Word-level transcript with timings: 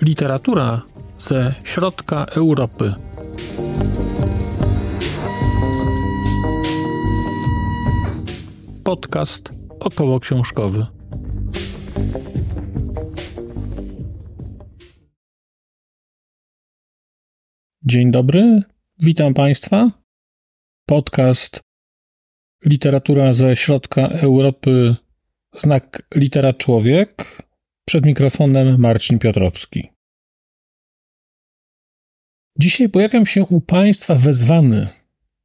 Literatura 0.00 0.82
ze 1.18 1.54
środka 1.64 2.24
Europy. 2.24 2.94
Podcast 8.84 9.52
około 9.80 10.20
książkowy. 10.20 10.86
Dzień 17.82 18.10
dobry, 18.10 18.62
witam 18.98 19.34
Państwa. 19.34 19.90
Podcast 20.88 21.60
Literatura 22.64 23.32
ze 23.32 23.56
środka 23.56 24.08
Europy, 24.08 24.96
znak 25.54 26.08
litera 26.14 26.52
człowiek. 26.52 27.38
Przed 27.88 28.06
mikrofonem 28.06 28.80
Marcin 28.80 29.18
Piotrowski. 29.18 29.90
Dzisiaj 32.58 32.88
pojawiam 32.88 33.26
się 33.26 33.44
u 33.44 33.60
Państwa 33.60 34.14
wezwany, 34.14 34.88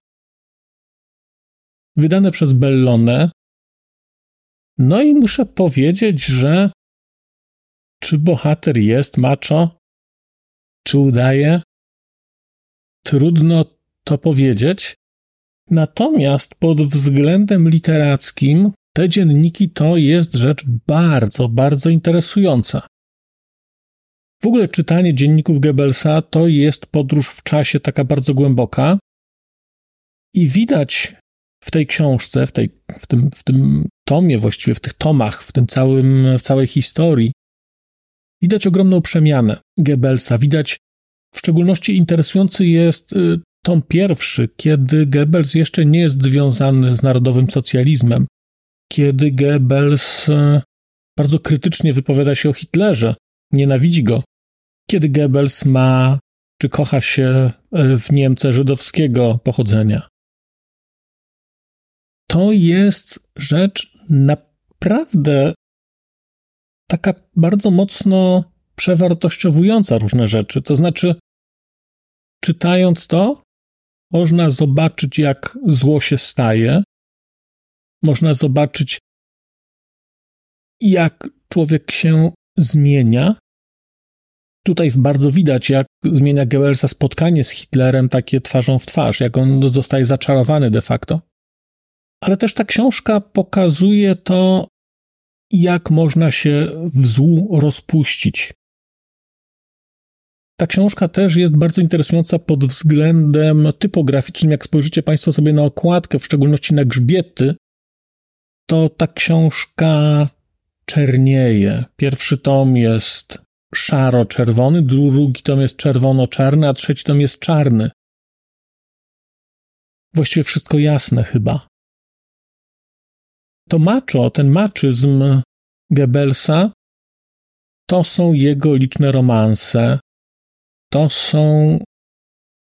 wydane 1.96 2.32
przez 2.32 2.54
Bellone. 2.54 3.32
No 4.78 5.02
i 5.02 5.14
muszę 5.14 5.46
powiedzieć, 5.46 6.26
że 6.26 6.72
czy 8.02 8.18
bohater 8.20 8.78
jest 8.78 9.18
macho? 9.18 9.78
Czy 10.88 10.98
udaje? 11.00 11.62
Trudno 13.06 13.66
to 14.04 14.18
powiedzieć. 14.18 14.96
Natomiast 15.70 16.56
pod 16.56 16.82
względem 16.82 17.70
literackim 17.70 18.72
te 18.96 19.10
dzienniki 19.10 19.70
to 19.70 19.98
jest 19.98 20.34
rzecz 20.34 20.66
bardzo, 20.88 21.50
bardzo 21.50 21.90
interesująca. 21.90 22.88
W 24.44 24.48
ogóle 24.48 24.68
czytanie 24.68 25.14
dzienników 25.14 25.60
Goebbelsa 25.60 26.22
to 26.22 26.48
jest 26.48 26.86
podróż 26.86 27.30
w 27.30 27.44
czasie 27.44 27.80
taka 27.80 28.04
bardzo 28.04 28.34
głęboka 28.34 29.00
i 30.34 30.48
widać 30.48 31.16
w 31.64 31.72
tej 31.72 31.88
książce, 31.88 32.48
w, 32.48 32.52
tej, 32.52 32.70
w, 33.00 33.08
tym, 33.08 33.30
w 33.36 33.44
tym 33.44 33.88
tomie, 34.08 34.38
właściwie 34.38 34.76
w 34.76 34.80
tych 34.80 34.94
tomach, 34.94 35.44
w 35.44 35.52
tym 35.52 35.68
całym, 35.68 36.38
w 36.38 36.42
całej 36.42 36.68
historii, 36.68 37.32
widać 38.42 38.68
ogromną 38.68 39.02
przemianę 39.02 39.58
Goebbelsa. 39.78 40.38
Widać, 40.38 40.78
w 41.34 41.40
szczególności 41.40 41.98
interesujący 41.98 42.66
jest 42.66 43.14
y, 43.14 43.40
tom 43.64 43.82
pierwszy, 43.82 44.50
kiedy 44.58 45.06
Goebbels 45.06 45.54
jeszcze 45.54 45.86
nie 45.86 46.00
jest 46.00 46.24
związany 46.24 46.96
z 46.96 47.04
narodowym 47.04 47.50
socjalizmem, 47.50 48.28
kiedy 48.92 49.32
Goebbels 49.32 50.30
y, 50.30 50.62
bardzo 51.18 51.40
krytycznie 51.40 51.94
wypowiada 51.94 52.36
się 52.36 52.50
o 52.50 52.54
Hitlerze, 52.54 53.16
nienawidzi 53.52 54.04
go, 54.04 54.24
kiedy 54.90 55.10
Goebbels 55.10 55.66
ma 55.66 56.20
czy 56.62 56.70
kocha 56.70 57.02
się 57.02 57.52
y, 57.76 57.98
w 57.98 58.12
Niemce 58.12 58.54
żydowskiego 58.54 59.40
pochodzenia 59.44 60.08
to 62.36 62.52
jest 62.52 63.20
rzecz 63.38 63.98
naprawdę 64.10 65.54
taka 66.90 67.14
bardzo 67.36 67.72
mocno 67.72 68.44
przewartościowująca 68.76 69.98
różne 69.98 70.28
rzeczy. 70.28 70.62
To 70.62 70.76
znaczy, 70.76 71.16
czytając 72.44 73.08
to, 73.08 73.44
można 74.12 74.50
zobaczyć, 74.50 75.20
jak 75.20 75.58
zło 75.68 76.02
się 76.02 76.18
staje, 76.18 76.84
można 78.04 78.34
zobaczyć, 78.34 79.00
jak 80.82 81.30
człowiek 81.50 81.92
się 81.92 82.32
zmienia. 82.58 83.36
Tutaj 84.66 84.92
bardzo 84.98 85.32
widać, 85.32 85.70
jak 85.70 85.88
zmienia 86.04 86.46
Goebbelsa 86.46 86.88
spotkanie 86.88 87.44
z 87.44 87.50
Hitlerem, 87.50 88.10
takie 88.10 88.42
twarzą 88.42 88.80
w 88.80 88.86
twarz, 88.86 89.20
jak 89.20 89.38
on 89.38 89.70
zostaje 89.70 90.06
zaczarowany 90.06 90.72
de 90.72 90.82
facto 90.82 91.22
ale 92.26 92.38
też 92.38 92.54
ta 92.54 92.64
książka 92.64 93.22
pokazuje 93.22 94.16
to, 94.16 94.68
jak 95.52 95.92
można 95.92 96.32
się 96.32 96.68
w 96.94 97.08
złu 97.08 97.60
rozpuścić. 97.60 98.54
Ta 100.60 100.68
książka 100.68 101.08
też 101.08 101.36
jest 101.36 101.58
bardzo 101.58 101.82
interesująca 101.82 102.40
pod 102.40 102.66
względem 102.66 103.68
typograficznym. 103.80 104.52
Jak 104.52 104.66
spojrzycie 104.66 105.04
Państwo 105.04 105.34
sobie 105.34 105.54
na 105.54 105.64
okładkę, 105.64 106.20
w 106.20 106.26
szczególności 106.26 106.74
na 106.74 106.86
grzbiety, 106.86 107.56
to 108.66 108.90
ta 108.90 109.08
książka 109.08 110.28
czernieje. 110.86 111.84
Pierwszy 111.96 112.38
tom 112.38 112.78
jest 112.78 113.38
szaro-czerwony, 113.76 114.82
drugi 114.82 115.42
tom 115.42 115.62
jest 115.62 115.78
czerwono-czarny, 115.78 116.68
a 116.68 116.74
trzeci 116.74 117.04
tom 117.04 117.22
jest 117.22 117.40
czarny. 117.40 117.92
Właściwie 120.14 120.44
wszystko 120.44 120.80
jasne 120.80 121.24
chyba 121.24 121.68
to 123.70 123.80
macho, 123.80 124.30
ten 124.30 124.50
maczyzm 124.50 125.42
Goebbelsa, 125.92 126.72
to 127.90 128.04
są 128.04 128.34
jego 128.34 128.76
liczne 128.76 129.12
romanse. 129.12 130.00
To 130.92 131.10
są, 131.10 131.80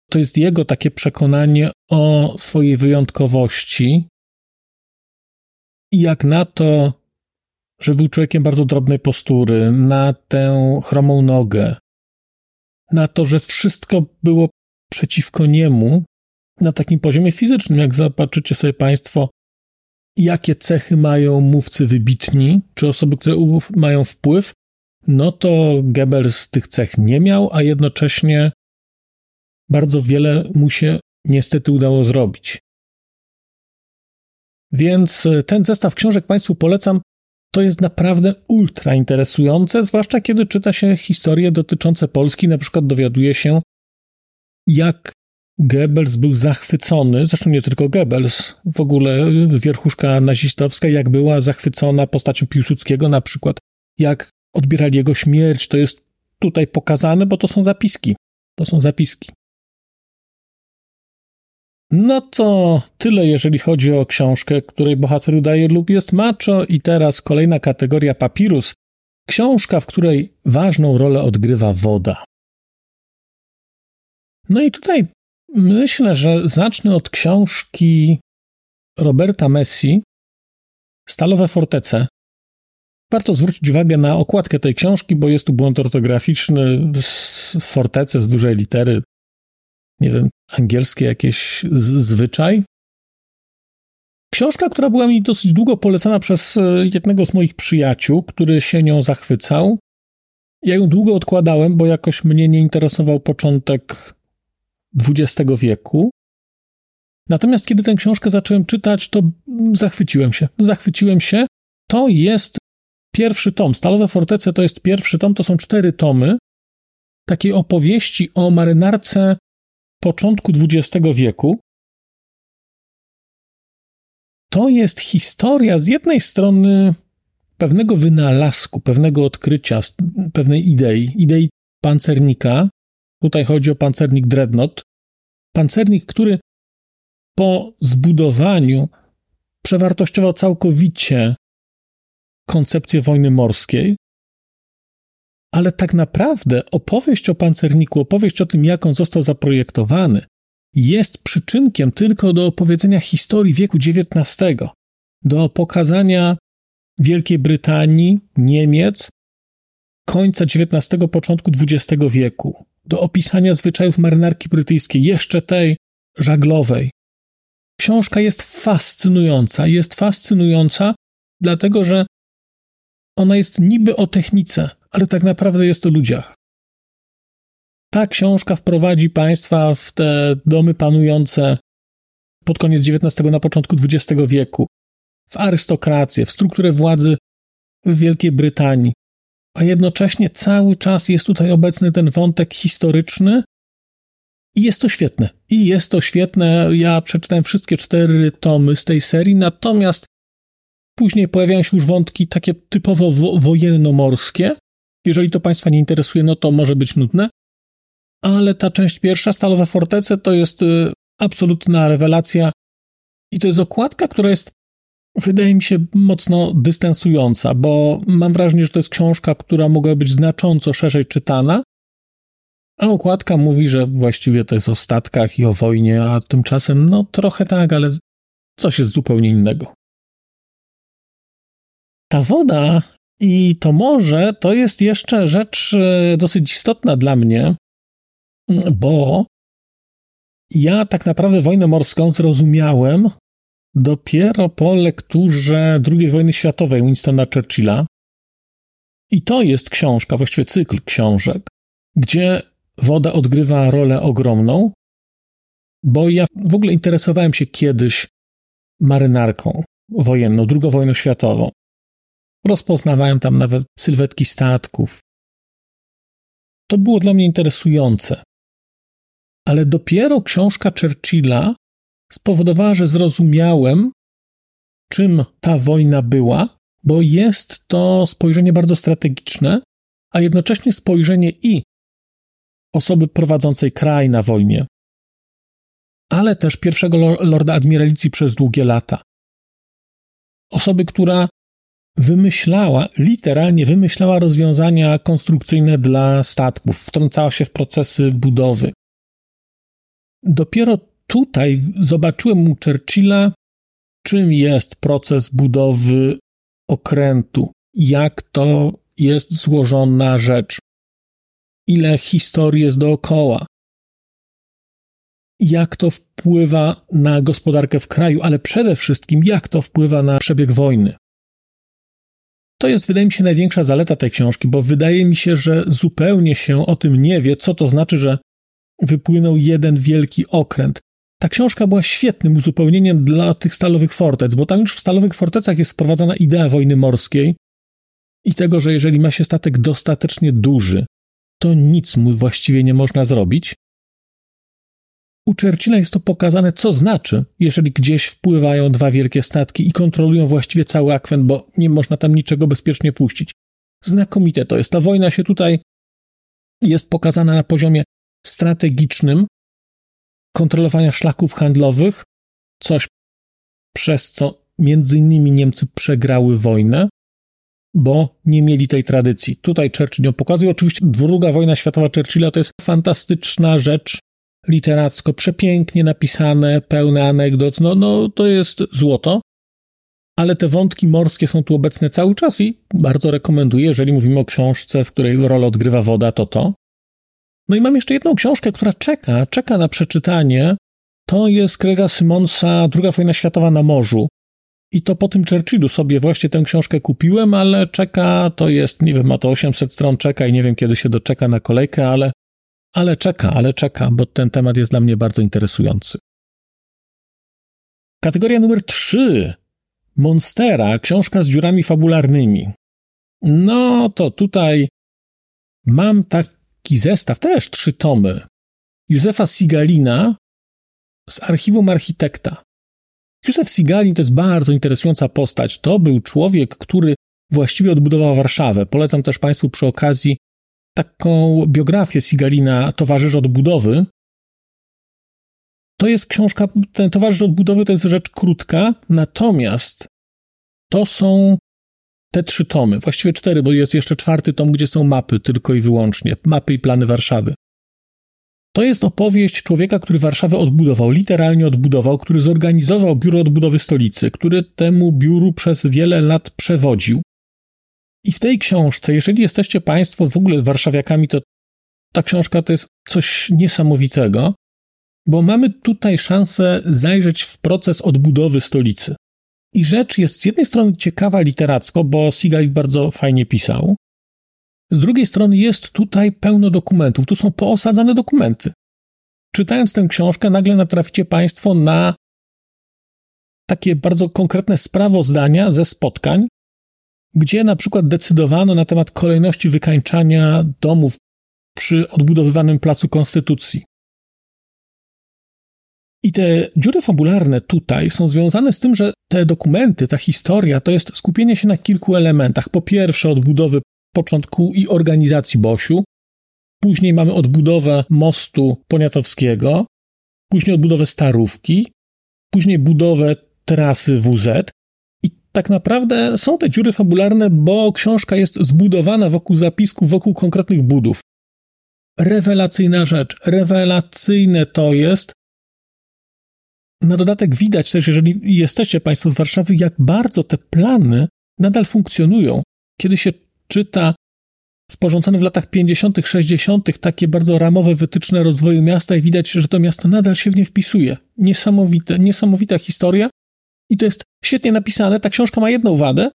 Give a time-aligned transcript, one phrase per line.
[0.09, 4.07] to jest jego takie przekonanie o swojej wyjątkowości.
[5.95, 6.93] I jak na to,
[7.81, 11.75] że był człowiekiem bardzo drobnej postury, na tę chromą nogę,
[12.91, 14.49] na to, że wszystko było
[14.91, 16.03] przeciwko niemu,
[16.61, 19.29] na takim poziomie fizycznym, jak zobaczycie sobie Państwo
[20.17, 23.35] jakie cechy mają mówcy wybitni, czy osoby, które
[23.75, 24.53] mają wpływ,
[25.07, 28.51] no to Goebbels tych cech nie miał, a jednocześnie
[29.69, 32.64] bardzo wiele mu się niestety udało zrobić.
[34.75, 37.01] Więc e, ten zestaw książek Państwu polecam.
[37.53, 42.47] To jest naprawdę ultra interesujące, zwłaszcza kiedy czyta się historie dotyczące Polski.
[42.47, 43.61] Na przykład dowiaduje się,
[44.67, 45.11] jak
[45.59, 52.47] Goebbels był zachwycony, zresztą nie tylko Goebbels, w ogóle wierchuszka nazistowska, jak była zachwycona postacią
[52.47, 53.57] Piłsudskiego na przykład,
[53.99, 56.01] jak odbierali jego śmierć, to jest
[56.39, 58.15] tutaj pokazane, bo to są zapiski.
[58.55, 59.29] To są zapiski.
[61.91, 66.63] No to tyle, jeżeli chodzi o książkę, której bohater udaje lub jest macho.
[66.63, 68.73] I teraz kolejna kategoria papirus.
[69.29, 72.23] Książka, w której ważną rolę odgrywa woda.
[74.49, 75.07] No i tutaj
[75.53, 78.19] myślę, że zacznę od książki
[78.99, 80.03] Roberta Messi
[81.09, 82.07] Stalowe Fortece.
[83.11, 88.27] Warto zwrócić uwagę na okładkę tej książki, bo jest tu błąd ortograficzny z fortece z
[88.27, 89.01] dużej litery
[89.99, 92.63] nie wiem, angielskie jakieś zwyczaj.
[94.33, 96.61] Książka, która była mi dosyć długo polecana przez e,
[96.93, 99.79] jednego z moich przyjaciół, który się nią zachwycał.
[100.63, 104.15] Ja ją długo odkładałem, bo jakoś mnie nie interesował początek
[105.09, 106.11] XX wieku.
[107.29, 109.21] Natomiast kiedy tę książkę zacząłem czytać, to
[109.73, 110.47] zachwyciłem się.
[110.59, 111.45] Zachwyciłem się.
[111.89, 112.57] To jest
[113.15, 113.75] pierwszy tom.
[113.75, 116.37] Stalowe Fortece to jest pierwszy tom, to są cztery tomy
[117.27, 119.37] takiej opowieści o marynarce
[120.03, 121.59] początku XX wieku,
[124.51, 126.93] to jest historia z jednej strony
[127.57, 129.79] pewnego wynalazku, pewnego odkrycia,
[130.33, 131.49] pewnej idei, idei
[131.83, 132.69] pancernika.
[133.21, 134.81] Tutaj chodzi o pancernik Dreadnought.
[135.55, 136.39] Pancernik, który
[137.37, 138.89] po zbudowaniu
[139.65, 141.35] przewartościował całkowicie
[142.49, 143.95] koncepcję wojny morskiej,
[145.55, 150.25] ale tak naprawdę opowieść o pancerniku, opowieść o tym, jak on został zaprojektowany,
[150.75, 154.35] jest przyczynkiem tylko do opowiedzenia historii wieku XIX,
[155.23, 156.37] do pokazania
[156.99, 159.09] Wielkiej Brytanii, Niemiec,
[160.05, 165.77] końca XIX, początku XX wieku, do opisania zwyczajów marynarki brytyjskiej, jeszcze tej
[166.17, 166.91] żaglowej.
[167.79, 169.67] Książka jest fascynująca.
[169.67, 170.95] Jest fascynująca,
[171.41, 172.05] dlatego że
[173.17, 176.35] ona jest niby o technice, ale tak naprawdę jest o ludziach.
[177.93, 181.57] Ta książka wprowadzi Państwa w te domy panujące
[182.45, 184.67] pod koniec XIX, na początku XX wieku,
[185.29, 187.17] w arystokrację, w strukturę władzy
[187.85, 188.93] w Wielkiej Brytanii,
[189.57, 193.43] a jednocześnie cały czas jest tutaj obecny ten wątek historyczny
[194.55, 195.29] i jest to świetne.
[195.49, 196.69] I jest to świetne.
[196.73, 200.05] Ja przeczytałem wszystkie cztery tomy z tej serii, natomiast
[200.97, 204.55] później pojawiają się już wątki takie typowo wo wojenno-morskie,
[205.05, 207.29] jeżeli to Państwa nie interesuje, no to może być nudne.
[208.23, 212.51] Ale ta część pierwsza, Stalowe Fortece, to jest y, absolutna rewelacja.
[213.31, 214.51] I to jest okładka, która jest,
[215.15, 220.11] wydaje mi się, mocno dystansująca, bo mam wrażenie, że to jest książka, która mogła być
[220.11, 221.63] znacząco szerzej czytana.
[222.79, 227.03] A okładka mówi, że właściwie to jest o statkach i o wojnie, a tymczasem, no
[227.03, 227.89] trochę tak, ale
[228.59, 229.73] coś jest zupełnie innego.
[232.11, 232.81] Ta woda
[233.19, 237.55] i to może to jest jeszcze rzecz e, dosyć istotna dla mnie,
[238.71, 239.25] bo
[240.51, 243.09] ja tak naprawdę wojnę morską zrozumiałem
[243.75, 247.85] dopiero po lekturze II wojny światowej Winstona Churchilla.
[249.11, 251.47] I to jest książka, właściwie cykl książek,
[251.95, 252.41] gdzie
[252.77, 254.71] woda odgrywa rolę ogromną,
[255.83, 258.07] bo ja w ogóle interesowałem się kiedyś
[258.81, 261.51] marynarką wojenną, II wojną światową.
[262.47, 264.99] Rozpoznawałem tam nawet sylwetki statków.
[266.69, 268.23] To było dla mnie interesujące.
[269.47, 271.55] Ale dopiero książka Churchilla
[272.11, 273.91] spowodowała, że zrozumiałem,
[274.91, 279.61] czym ta wojna była, bo jest to spojrzenie bardzo strategiczne,
[280.13, 281.63] a jednocześnie spojrzenie i
[282.75, 284.65] osoby prowadzącej kraj na wojnie,
[286.11, 289.01] ale też pierwszego lorda admiralicji przez długie lata.
[290.51, 291.29] Osoby, która
[291.97, 298.73] wymyślała, literalnie wymyślała rozwiązania konstrukcyjne dla statków, wtrącała się w procesy budowy.
[300.23, 303.31] Dopiero tutaj zobaczyłem u Churchilla,
[304.05, 306.17] czym jest proces budowy
[306.69, 310.59] okrętu, jak to jest złożona rzecz,
[311.67, 313.45] ile historii jest dookoła,
[315.39, 320.51] jak to wpływa na gospodarkę w kraju, ale przede wszystkim jak to wpływa na przebieg
[320.51, 320.95] wojny.
[322.57, 326.35] To jest, wydaje mi się, największa zaleta tej książki, bo wydaje mi się, że zupełnie
[326.35, 328.17] się o tym nie wie, co to znaczy, że
[328.81, 330.79] wypłynął jeden wielki okręt.
[331.19, 335.57] Ta książka była świetnym uzupełnieniem dla tych stalowych fortec, bo tam już w stalowych fortecach
[335.59, 337.35] jest wprowadzana idea wojny morskiej
[338.25, 340.85] i tego, że jeżeli ma się statek dostatecznie duży,
[341.41, 343.55] to nic mu właściwie nie można zrobić.
[345.27, 350.27] U Churchilla jest to pokazane, co znaczy, jeżeli gdzieś wpływają dwa wielkie statki i kontrolują
[350.27, 353.31] właściwie cały akwent, bo nie można tam niczego bezpiecznie puścić.
[353.83, 354.71] Znakomite to jest.
[354.71, 355.59] Ta wojna się tutaj
[356.61, 357.83] jest pokazana na poziomie
[358.25, 359.27] strategicznym,
[360.35, 362.03] kontrolowania szlaków handlowych,
[362.63, 362.87] coś
[363.75, 366.89] przez co między innymi Niemcy przegrały wojnę,
[367.73, 369.37] bo nie mieli tej tradycji.
[369.37, 370.51] Tutaj Churchill ją pokazuje.
[370.51, 373.99] Oczywiście druga wojna światowa Churchilla to jest fantastyczna rzecz
[374.47, 379.21] literacko, przepięknie napisane, pełne anegdot, no, no to jest złoto.
[380.19, 384.25] Ale te wątki morskie są tu obecne cały czas i bardzo rekomenduję, jeżeli mówimy o
[384.25, 386.53] książce, w której rolę odgrywa woda, to to.
[387.49, 390.57] No i mam jeszcze jedną książkę, która czeka, czeka na przeczytanie.
[391.07, 394.07] To jest Krega Simonsa Druga wojna światowa na morzu.
[394.71, 398.93] I to po tym Churchillu sobie właśnie tę książkę kupiłem, ale czeka, to jest, nie
[398.93, 402.11] wiem, ma to 800 stron, czeka i nie wiem, kiedy się doczeka na kolejkę, ale,
[402.75, 405.97] ale czeka, ale czeka, bo ten temat jest dla mnie bardzo interesujący.
[408.03, 409.33] Kategoria numer 3.
[409.97, 412.47] Monstera, książka z dziurami fabularnymi.
[413.21, 414.67] No to tutaj
[415.65, 418.21] mam taki zestaw, też trzy tomy.
[418.89, 420.15] Józefa Sigalina
[421.09, 422.43] z archiwum architekta.
[423.27, 425.59] Józef Sigalin to jest bardzo interesująca postać.
[425.59, 426.95] To był człowiek, który
[427.31, 428.65] właściwie odbudował Warszawę.
[428.65, 430.17] Polecam też Państwu przy okazji
[430.77, 433.85] taką biografię Sigalina, Towarzysz Odbudowy.
[435.79, 439.87] To jest książka, ten Towarzysz Odbudowy to jest rzecz krótka, natomiast
[440.71, 441.37] to są
[442.13, 445.61] te trzy tomy, właściwie cztery, bo jest jeszcze czwarty tom, gdzie są mapy tylko i
[445.61, 447.33] wyłącznie, mapy i plany Warszawy.
[448.55, 454.43] To jest opowieść człowieka, który Warszawę odbudował, literalnie odbudował, który zorganizował biuro odbudowy stolicy, który
[454.43, 457.01] temu biuru przez wiele lat przewodził.
[458.05, 461.21] I w tej książce, jeżeli jesteście Państwo w ogóle warszawiakami, to
[461.93, 464.35] ta książka to jest coś niesamowitego,
[465.07, 468.95] bo mamy tutaj szansę zajrzeć w proces odbudowy stolicy.
[469.53, 473.75] I rzecz jest z jednej strony ciekawa literacko, bo Sigalit bardzo fajnie pisał,
[474.71, 478.51] z drugiej strony jest tutaj pełno dokumentów, tu są poosadzane dokumenty.
[479.35, 481.95] Czytając tę książkę, nagle natraficie Państwo na
[483.47, 486.27] takie bardzo konkretne sprawozdania ze spotkań,
[487.15, 490.97] gdzie na przykład decydowano na temat kolejności wykańczania domów
[491.57, 493.63] przy odbudowywanym placu Konstytucji.
[496.03, 500.71] I te dziury fabularne tutaj są związane z tym, że te dokumenty, ta historia to
[500.71, 502.49] jest skupienie się na kilku elementach.
[502.49, 503.61] Po pierwsze, odbudowy
[503.95, 505.83] początku i organizacji Bosiu.
[506.63, 509.65] Później mamy odbudowę mostu Poniatowskiego,
[510.31, 511.67] później odbudowę Starówki,
[512.33, 514.51] później budowę trasy WZ.
[515.35, 520.99] Tak naprawdę są te dziury fabularne, bo książka jest zbudowana wokół zapisków, wokół konkretnych budów.
[521.99, 525.11] Rewelacyjna rzecz, rewelacyjne to jest.
[526.81, 531.07] Na dodatek widać też, jeżeli jesteście Państwo z Warszawy, jak bardzo te plany
[531.39, 532.43] nadal funkcjonują.
[532.81, 533.13] Kiedy się
[533.47, 533.95] czyta
[534.71, 539.59] sporządzone w latach 50., 60., takie bardzo ramowe wytyczne rozwoju miasta i widać, że to
[539.59, 540.97] miasto nadal się w nie wpisuje.
[541.17, 543.09] Niesamowite, niesamowita historia
[543.69, 544.99] i to jest świetnie napisane.
[544.99, 546.11] Ta książka ma jedną wadę.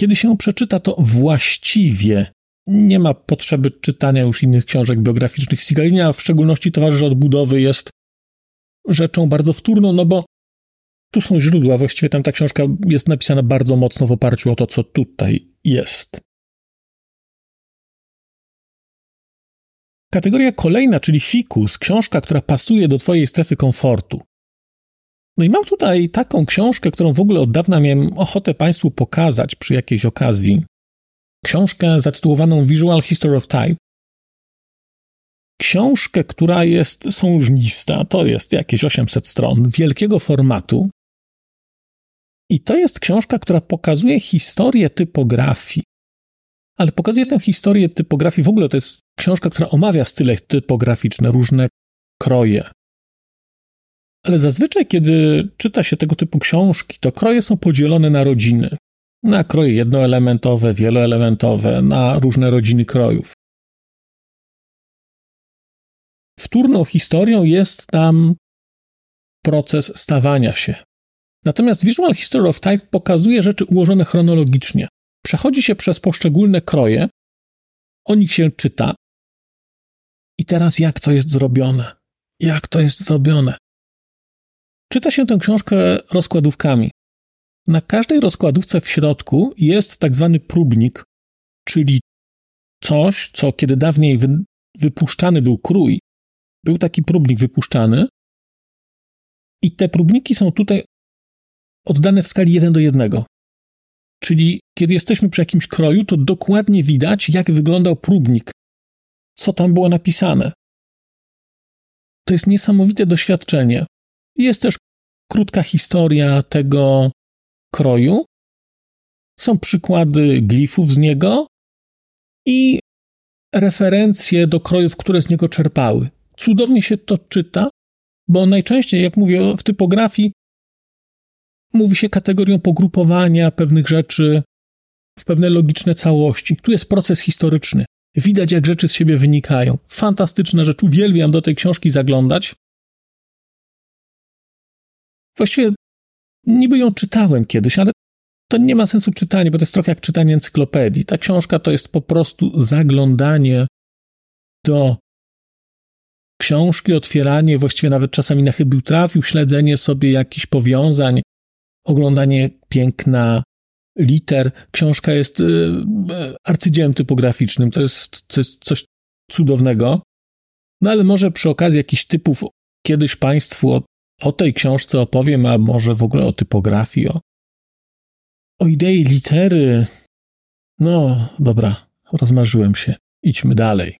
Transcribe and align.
Kiedy 0.00 0.16
się 0.16 0.36
przeczyta, 0.36 0.80
to 0.80 0.96
właściwie 0.98 2.32
nie 2.66 2.98
ma 2.98 3.14
potrzeby 3.14 3.70
czytania 3.70 4.22
już 4.22 4.42
innych 4.42 4.64
książek 4.64 5.00
biograficznych 5.00 5.62
Sigalinia, 5.62 6.08
a 6.08 6.12
w 6.12 6.20
szczególności 6.20 6.72
Towarzysz 6.72 7.02
Odbudowy 7.02 7.60
jest 7.60 7.90
rzeczą 8.88 9.28
bardzo 9.28 9.52
wtórną, 9.52 9.92
no 9.92 10.06
bo 10.06 10.24
tu 11.12 11.20
są 11.20 11.40
źródła, 11.40 11.78
właściwie 11.78 12.08
tam 12.08 12.22
ta 12.22 12.32
książka 12.32 12.62
jest 12.86 13.08
napisana 13.08 13.42
bardzo 13.42 13.76
mocno 13.76 14.06
w 14.06 14.12
oparciu 14.12 14.52
o 14.52 14.54
to, 14.54 14.66
co 14.66 14.84
tutaj 14.84 15.48
jest. 15.64 16.20
Kategoria 20.12 20.52
kolejna, 20.52 21.00
czyli 21.00 21.20
fikus, 21.20 21.78
książka, 21.78 22.20
która 22.20 22.40
pasuje 22.40 22.88
do 22.88 22.98
Twojej 22.98 23.26
strefy 23.26 23.56
komfortu. 23.56 24.20
No 25.38 25.44
i 25.44 25.50
mam 25.50 25.64
tutaj 25.64 26.08
taką 26.08 26.46
książkę, 26.46 26.90
którą 26.90 27.12
w 27.12 27.20
ogóle 27.20 27.40
od 27.40 27.50
dawna 27.50 27.80
miałem 27.80 28.18
ochotę 28.18 28.54
Państwu 28.54 28.90
pokazać 28.90 29.54
przy 29.54 29.74
jakiejś 29.74 30.04
okazji. 30.04 30.64
Książkę 31.44 32.00
zatytułowaną 32.00 32.64
Visual 32.64 33.02
History 33.02 33.36
of 33.36 33.46
Type. 33.46 33.76
Książkę, 35.60 36.24
która 36.24 36.64
jest 36.64 37.04
sążnista, 37.10 38.04
to 38.04 38.26
jest 38.26 38.52
jakieś 38.52 38.84
800 38.84 39.26
stron, 39.26 39.68
wielkiego 39.68 40.18
formatu, 40.18 40.90
i 42.52 42.60
to 42.60 42.76
jest 42.76 43.00
książka, 43.00 43.38
która 43.38 43.60
pokazuje 43.60 44.20
historię 44.20 44.90
typografii. 44.90 45.84
Ale 46.78 46.92
pokazuje 46.92 47.26
tę 47.26 47.40
historię 47.40 47.88
typografii, 47.88 48.44
w 48.44 48.48
ogóle 48.48 48.68
to 48.68 48.76
jest 48.76 49.00
książka, 49.18 49.50
która 49.50 49.68
omawia 49.68 50.04
style 50.04 50.36
typograficzne, 50.36 51.30
różne 51.30 51.68
kroje. 52.22 52.70
Ale 54.22 54.38
zazwyczaj, 54.38 54.86
kiedy 54.86 55.48
czyta 55.56 55.82
się 55.82 55.96
tego 55.96 56.16
typu 56.16 56.38
książki, 56.38 56.98
to 57.00 57.12
kroje 57.12 57.42
są 57.42 57.56
podzielone 57.56 58.10
na 58.10 58.24
rodziny. 58.24 58.76
Na 59.22 59.44
kroje 59.44 59.72
jednoelementowe, 59.72 60.74
wieloelementowe, 60.74 61.82
na 61.82 62.18
różne 62.18 62.50
rodziny 62.50 62.84
krojów. 62.84 63.34
Wtórną 66.40 66.84
historią 66.84 67.42
jest 67.42 67.86
tam 67.86 68.34
proces 69.44 69.98
stawania 69.98 70.54
się. 70.54 70.74
Natomiast 71.44 71.84
Visual 71.84 72.14
History 72.14 72.48
of 72.48 72.60
Type 72.60 72.86
pokazuje 72.86 73.42
rzeczy 73.42 73.64
ułożone 73.64 74.04
chronologicznie. 74.04 74.88
Przechodzi 75.24 75.62
się 75.62 75.74
przez 75.74 76.00
poszczególne 76.00 76.60
kroje, 76.60 77.08
o 78.04 78.14
nich 78.14 78.32
się 78.32 78.50
czyta. 78.50 78.94
I 80.38 80.44
teraz 80.44 80.78
jak 80.78 81.00
to 81.00 81.12
jest 81.12 81.30
zrobione? 81.30 81.96
Jak 82.40 82.68
to 82.68 82.80
jest 82.80 83.04
zrobione? 83.04 83.56
Czyta 84.92 85.10
się 85.10 85.26
tę 85.26 85.38
książkę 85.40 85.76
rozkładówkami. 86.12 86.90
Na 87.66 87.80
każdej 87.80 88.20
rozkładówce 88.20 88.80
w 88.80 88.88
środku 88.88 89.54
jest 89.58 89.98
tak 89.98 90.16
zwany 90.16 90.40
próbnik, 90.40 91.04
czyli 91.68 92.00
coś, 92.82 93.30
co 93.30 93.52
kiedy 93.52 93.76
dawniej 93.76 94.18
wy, 94.18 94.44
wypuszczany 94.78 95.42
był 95.42 95.58
krój, 95.58 95.98
był 96.64 96.78
taki 96.78 97.02
próbnik 97.02 97.38
wypuszczany 97.38 98.06
i 99.62 99.72
te 99.72 99.88
próbniki 99.88 100.34
są 100.34 100.52
tutaj 100.52 100.84
oddane 101.86 102.22
w 102.22 102.28
skali 102.28 102.52
1 102.52 102.72
do 102.72 102.80
1. 102.80 103.10
Czyli 104.22 104.60
kiedy 104.78 104.94
jesteśmy 104.94 105.30
przy 105.30 105.40
jakimś 105.40 105.66
kroju, 105.66 106.04
to 106.04 106.16
dokładnie 106.16 106.82
widać, 106.82 107.28
jak 107.28 107.50
wyglądał 107.50 107.96
próbnik, 107.96 108.50
co 109.38 109.52
tam 109.52 109.74
było 109.74 109.88
napisane. 109.88 110.52
To 112.26 112.34
jest 112.34 112.46
niesamowite 112.46 113.06
doświadczenie. 113.06 113.86
Jest 114.36 114.62
też 114.62 114.76
krótka 115.30 115.62
historia 115.62 116.42
tego 116.42 117.12
kroju. 117.74 118.24
Są 119.40 119.58
przykłady 119.58 120.42
glifów 120.42 120.92
z 120.92 120.96
niego 120.96 121.46
i 122.46 122.80
referencje 123.54 124.46
do 124.46 124.60
krojów, 124.60 124.96
które 124.96 125.22
z 125.22 125.28
niego 125.28 125.48
czerpały. 125.48 126.08
Cudownie 126.36 126.82
się 126.82 126.98
to 126.98 127.18
czyta, 127.18 127.70
bo 128.28 128.46
najczęściej, 128.46 129.02
jak 129.02 129.16
mówię 129.16 129.56
w 129.56 129.62
typografii, 129.62 130.32
mówi 131.74 131.96
się 131.96 132.08
kategorią 132.08 132.60
pogrupowania 132.60 133.50
pewnych 133.50 133.88
rzeczy 133.88 134.42
w 135.18 135.24
pewne 135.24 135.50
logiczne 135.50 135.94
całości. 135.94 136.56
Tu 136.56 136.70
jest 136.70 136.88
proces 136.88 137.20
historyczny. 137.20 137.84
Widać, 138.16 138.52
jak 138.52 138.66
rzeczy 138.66 138.88
z 138.88 138.92
siebie 138.92 139.16
wynikają. 139.16 139.78
Fantastyczna 139.88 140.64
rzecz. 140.64 140.82
Uwielbiam 140.82 141.30
do 141.30 141.42
tej 141.42 141.54
książki 141.54 141.90
zaglądać. 141.90 142.54
Właściwie 145.36 145.70
niby 146.46 146.78
ją 146.78 146.94
czytałem 146.94 147.44
kiedyś, 147.44 147.78
ale 147.78 147.92
to 148.50 148.56
nie 148.58 148.74
ma 148.74 148.86
sensu 148.86 149.10
czytanie, 149.10 149.50
bo 149.50 149.58
to 149.58 149.62
jest 149.62 149.74
trochę 149.74 149.92
jak 149.92 150.00
czytanie 150.00 150.34
encyklopedii. 150.34 151.04
Ta 151.04 151.18
książka 151.18 151.58
to 151.58 151.70
jest 151.70 151.88
po 151.88 152.00
prostu 152.00 152.60
zaglądanie 152.60 153.66
do 154.66 154.96
książki, 156.40 156.92
otwieranie, 156.92 157.58
właściwie 157.58 157.90
nawet 157.90 158.10
czasami 158.10 158.42
na 158.42 158.52
chybił 158.52 158.82
trafił, 158.82 159.22
śledzenie 159.22 159.76
sobie 159.76 160.12
jakichś 160.12 160.46
powiązań, 160.46 161.22
oglądanie 161.86 162.50
piękna 162.68 163.42
liter. 163.98 164.50
Książka 164.70 165.12
jest 165.12 165.40
y, 165.40 165.44
y, 165.44 165.84
arcydziełem 166.46 166.94
typograficznym, 166.94 167.70
to 167.70 167.80
jest, 167.80 168.28
to 168.28 168.40
jest 168.40 168.64
coś 168.64 168.84
cudownego. 169.30 170.02
No 170.80 170.90
ale 170.90 171.04
może 171.04 171.30
przy 171.30 171.50
okazji 171.50 171.78
jakichś 171.78 172.06
typów 172.06 172.44
kiedyś 172.86 173.16
Państwu 173.16 173.82
o 174.22 174.32
tej 174.32 174.54
książce 174.54 175.00
opowiem, 175.00 175.46
a 175.46 175.58
może 175.58 175.94
w 175.94 176.02
ogóle 176.02 176.26
o 176.26 176.32
typografii, 176.32 177.08
o, 177.08 177.20
o 178.60 178.66
idei 178.66 179.04
litery. 179.04 179.86
No, 180.78 181.28
dobra, 181.38 181.86
rozmarzyłem 182.12 182.74
się. 182.74 182.94
Idźmy 183.22 183.54
dalej. 183.54 183.96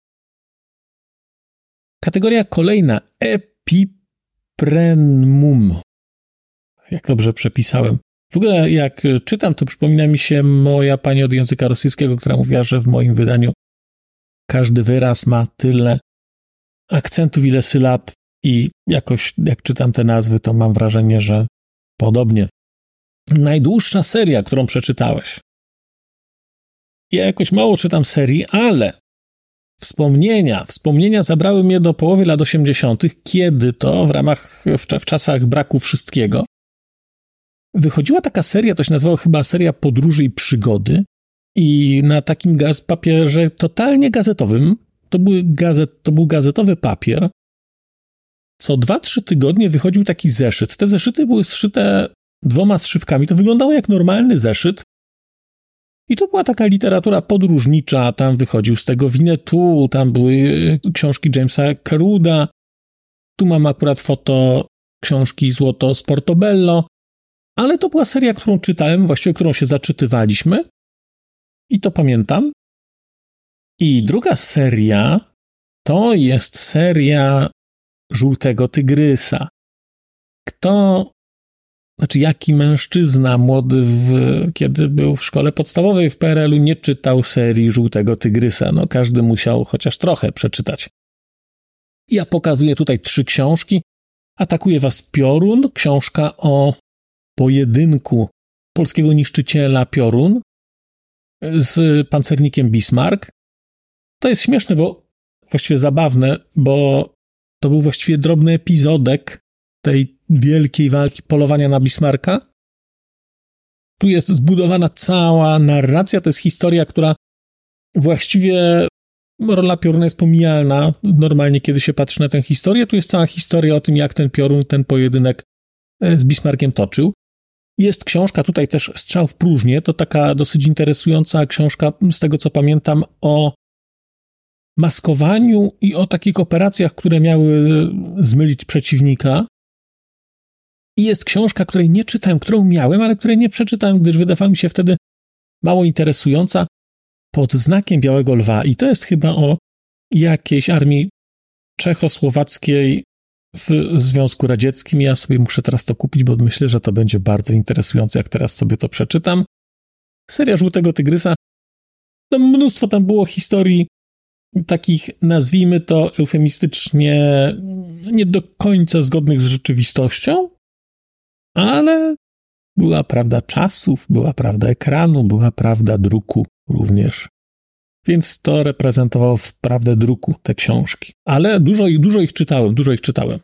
Kategoria 2.04 2.44
kolejna 2.44 3.00
epiprenmum. 3.20 5.80
Jak 6.90 7.06
dobrze 7.06 7.32
przepisałem. 7.32 7.98
W 8.32 8.36
ogóle 8.36 8.70
jak 8.70 9.02
czytam, 9.24 9.54
to 9.54 9.66
przypomina 9.66 10.06
mi 10.06 10.18
się 10.18 10.42
moja 10.42 10.98
pani 10.98 11.22
od 11.22 11.32
języka 11.32 11.68
rosyjskiego, 11.68 12.16
która 12.16 12.36
mówiła, 12.36 12.62
że 12.62 12.80
w 12.80 12.86
moim 12.86 13.14
wydaniu 13.14 13.52
każdy 14.50 14.82
wyraz 14.82 15.26
ma 15.26 15.46
tyle 15.56 16.00
akcentów, 16.90 17.44
ile 17.44 17.62
sylab 17.62 18.10
i 18.44 18.70
jakoś 18.86 19.34
jak 19.38 19.62
czytam 19.62 19.92
te 19.92 20.04
nazwy, 20.04 20.40
to 20.40 20.52
mam 20.52 20.72
wrażenie, 20.72 21.20
że 21.20 21.46
podobnie. 22.00 22.48
Najdłuższa 23.30 24.02
seria, 24.02 24.42
którą 24.42 24.66
przeczytałeś. 24.66 25.40
Ja 27.12 27.26
jakoś 27.26 27.52
mało 27.52 27.76
czytam 27.76 28.04
serii, 28.04 28.46
ale 28.46 28.92
wspomnienia. 29.80 30.64
Wspomnienia 30.64 31.22
zabrały 31.22 31.64
mnie 31.64 31.80
do 31.80 31.94
połowy 31.94 32.24
lat 32.24 32.40
80., 32.40 33.02
kiedy 33.24 33.72
to 33.72 34.06
w 34.06 34.10
ramach, 34.10 34.64
w, 34.78 35.00
w 35.00 35.04
czasach 35.04 35.46
braku 35.46 35.78
wszystkiego, 35.78 36.44
wychodziła 37.74 38.20
taka 38.20 38.42
seria, 38.42 38.74
to 38.74 38.84
się 38.84 38.92
nazywało 38.92 39.16
chyba 39.16 39.44
seria 39.44 39.72
podróży 39.72 40.24
i 40.24 40.30
przygody. 40.30 41.04
I 41.56 42.00
na 42.04 42.22
takim 42.22 42.56
gaz 42.56 42.80
papierze 42.80 43.50
totalnie 43.50 44.10
gazetowym, 44.10 44.76
to, 45.08 45.18
były 45.18 45.42
gazet, 45.44 46.02
to 46.02 46.12
był 46.12 46.26
gazetowy 46.26 46.76
papier, 46.76 47.30
co 48.62 48.76
dwa, 48.76 49.00
trzy 49.00 49.22
tygodnie 49.22 49.70
wychodził 49.70 50.04
taki 50.04 50.30
zeszyt. 50.30 50.76
Te 50.76 50.86
zeszyty 50.86 51.26
były 51.26 51.44
zszyte 51.44 52.08
dwoma 52.42 52.78
strzywkami. 52.78 53.26
To 53.26 53.34
wyglądało 53.34 53.72
jak 53.72 53.88
normalny 53.88 54.38
i 56.08 56.16
to 56.16 56.28
była 56.28 56.44
taka 56.44 56.66
literatura 56.66 57.22
podróżnicza, 57.22 58.12
tam 58.12 58.36
wychodził 58.36 58.76
z 58.76 58.84
tego 58.84 59.10
Winnetu, 59.10 59.88
tam 59.90 60.12
były 60.12 60.34
e, 60.84 60.90
książki 60.92 61.30
Jamesa 61.36 61.62
Caruda, 61.74 62.48
tu 63.38 63.46
mam 63.46 63.66
akurat 63.66 64.00
foto 64.00 64.66
książki 65.04 65.52
Złoto 65.52 65.94
z 65.94 66.02
Portobello, 66.02 66.86
ale 67.58 67.78
to 67.78 67.88
była 67.88 68.04
seria, 68.04 68.34
którą 68.34 68.58
czytałem, 68.60 69.06
właściwie 69.06 69.34
którą 69.34 69.52
się 69.52 69.66
zaczytywaliśmy 69.66 70.64
i 71.70 71.80
to 71.80 71.90
pamiętam. 71.90 72.52
I 73.80 74.02
druga 74.02 74.36
seria 74.36 75.20
to 75.86 76.14
jest 76.14 76.58
seria 76.58 77.50
Żółtego 78.12 78.68
Tygrysa. 78.68 79.48
Kto 80.48 81.10
znaczy, 81.98 82.18
jaki 82.18 82.54
mężczyzna 82.54 83.38
młody, 83.38 83.82
w, 83.82 84.12
kiedy 84.54 84.88
był 84.88 85.16
w 85.16 85.24
szkole 85.24 85.52
podstawowej 85.52 86.10
w 86.10 86.18
PRL-u, 86.18 86.56
nie 86.56 86.76
czytał 86.76 87.22
serii 87.22 87.70
Żółtego 87.70 88.16
Tygrysa? 88.16 88.72
No, 88.72 88.86
każdy 88.86 89.22
musiał 89.22 89.64
chociaż 89.64 89.98
trochę 89.98 90.32
przeczytać. 90.32 90.88
Ja 92.10 92.26
pokazuję 92.26 92.76
tutaj 92.76 93.00
trzy 93.00 93.24
książki. 93.24 93.82
Atakuje 94.38 94.80
was 94.80 95.02
Piorun, 95.02 95.70
książka 95.74 96.36
o 96.36 96.74
pojedynku 97.38 98.28
polskiego 98.76 99.12
niszczyciela 99.12 99.86
Piorun 99.86 100.40
z 101.42 102.08
pancernikiem 102.08 102.70
Bismarck. 102.70 103.30
To 104.22 104.28
jest 104.28 104.42
śmieszne, 104.42 104.76
bo 104.76 105.06
właściwie 105.50 105.78
zabawne, 105.78 106.36
bo 106.56 107.08
to 107.62 107.68
był 107.68 107.82
właściwie 107.82 108.18
drobny 108.18 108.52
epizodek 108.52 109.38
tej 109.84 110.18
wielkiej 110.30 110.90
walki 110.90 111.22
polowania 111.22 111.68
na 111.68 111.80
Bismarcka. 111.80 112.40
Tu 114.00 114.08
jest 114.08 114.28
zbudowana 114.28 114.88
cała 114.88 115.58
narracja, 115.58 116.20
to 116.20 116.28
jest 116.28 116.38
historia, 116.38 116.84
która 116.84 117.14
właściwie 117.94 118.86
rola 119.48 119.76
pioruna 119.76 120.04
jest 120.04 120.18
pomijalna. 120.18 120.94
Normalnie, 121.02 121.60
kiedy 121.60 121.80
się 121.80 121.94
patrzy 121.94 122.20
na 122.20 122.28
tę 122.28 122.42
historię, 122.42 122.86
tu 122.86 122.96
jest 122.96 123.10
cała 123.10 123.26
historia 123.26 123.74
o 123.74 123.80
tym, 123.80 123.96
jak 123.96 124.14
ten 124.14 124.30
piorun 124.30 124.64
ten 124.64 124.84
pojedynek 124.84 125.42
e, 126.00 126.18
z 126.18 126.24
Bismarckiem 126.24 126.72
toczył. 126.72 127.12
Jest 127.78 128.04
książka 128.04 128.42
tutaj 128.42 128.68
też 128.68 128.90
Strzał 128.96 129.26
w 129.26 129.34
próżnię, 129.34 129.82
to 129.82 129.92
taka 129.92 130.34
dosyć 130.34 130.66
interesująca 130.66 131.46
książka, 131.46 131.92
z 132.12 132.18
tego 132.18 132.38
co 132.38 132.50
pamiętam, 132.50 133.04
o 133.20 133.54
maskowaniu 134.78 135.72
i 135.80 135.94
o 135.94 136.06
takich 136.06 136.40
operacjach, 136.40 136.94
które 136.94 137.20
miały 137.20 137.68
zmylić 138.18 138.64
przeciwnika. 138.64 139.46
I 140.98 141.04
jest 141.04 141.24
książka, 141.24 141.64
której 141.64 141.90
nie 141.90 142.04
czytałem, 142.04 142.38
którą 142.38 142.64
miałem, 142.64 143.02
ale 143.02 143.16
której 143.16 143.38
nie 143.38 143.48
przeczytałem, 143.48 143.98
gdyż 143.98 144.18
wydawała 144.18 144.48
mi 144.48 144.56
się 144.56 144.68
wtedy 144.68 144.96
mało 145.62 145.84
interesująca, 145.84 146.66
pod 147.34 147.52
znakiem 147.52 148.00
Białego 148.00 148.34
Lwa. 148.34 148.64
I 148.64 148.76
to 148.76 148.86
jest 148.86 149.04
chyba 149.04 149.28
o 149.28 149.58
jakiejś 150.10 150.70
armii 150.70 151.08
czechosłowackiej 151.80 153.04
w 153.56 153.68
Związku 154.00 154.46
Radzieckim. 154.46 155.00
Ja 155.00 155.16
sobie 155.16 155.38
muszę 155.38 155.62
teraz 155.62 155.84
to 155.84 155.94
kupić, 155.94 156.24
bo 156.24 156.36
myślę, 156.36 156.68
że 156.68 156.80
to 156.80 156.92
będzie 156.92 157.20
bardzo 157.20 157.52
interesujące, 157.52 158.18
jak 158.18 158.28
teraz 158.28 158.54
sobie 158.54 158.76
to 158.76 158.88
przeczytam. 158.88 159.44
Seria 160.30 160.56
Żółtego 160.56 160.92
Tygrysa. 160.92 161.34
No, 162.32 162.38
mnóstwo 162.38 162.88
tam 162.88 163.04
było 163.04 163.26
historii 163.26 163.86
takich, 164.66 165.10
nazwijmy 165.22 165.80
to 165.80 166.10
eufemistycznie, 166.18 167.16
nie 168.12 168.26
do 168.26 168.42
końca 168.42 169.02
zgodnych 169.02 169.40
z 169.40 169.46
rzeczywistością, 169.46 170.48
ale 171.54 172.14
była 172.76 173.04
prawda 173.04 173.42
czasów, 173.42 174.06
była 174.08 174.32
prawda 174.32 174.68
ekranu, 174.68 175.24
była 175.24 175.50
prawda 175.50 175.98
druku 175.98 176.46
również. 176.68 177.28
Więc 178.06 178.38
to 178.38 178.62
reprezentowało 178.62 179.36
w 179.36 179.52
prawdę 179.52 179.96
druku 179.96 180.34
te 180.42 180.54
książki. 180.54 181.12
Ale 181.24 181.60
dużo, 181.60 181.84
dużo 181.98 182.20
ich 182.20 182.32
czytałem, 182.32 182.74
dużo 182.74 182.92
ich 182.92 183.00
czytałem. 183.00 183.38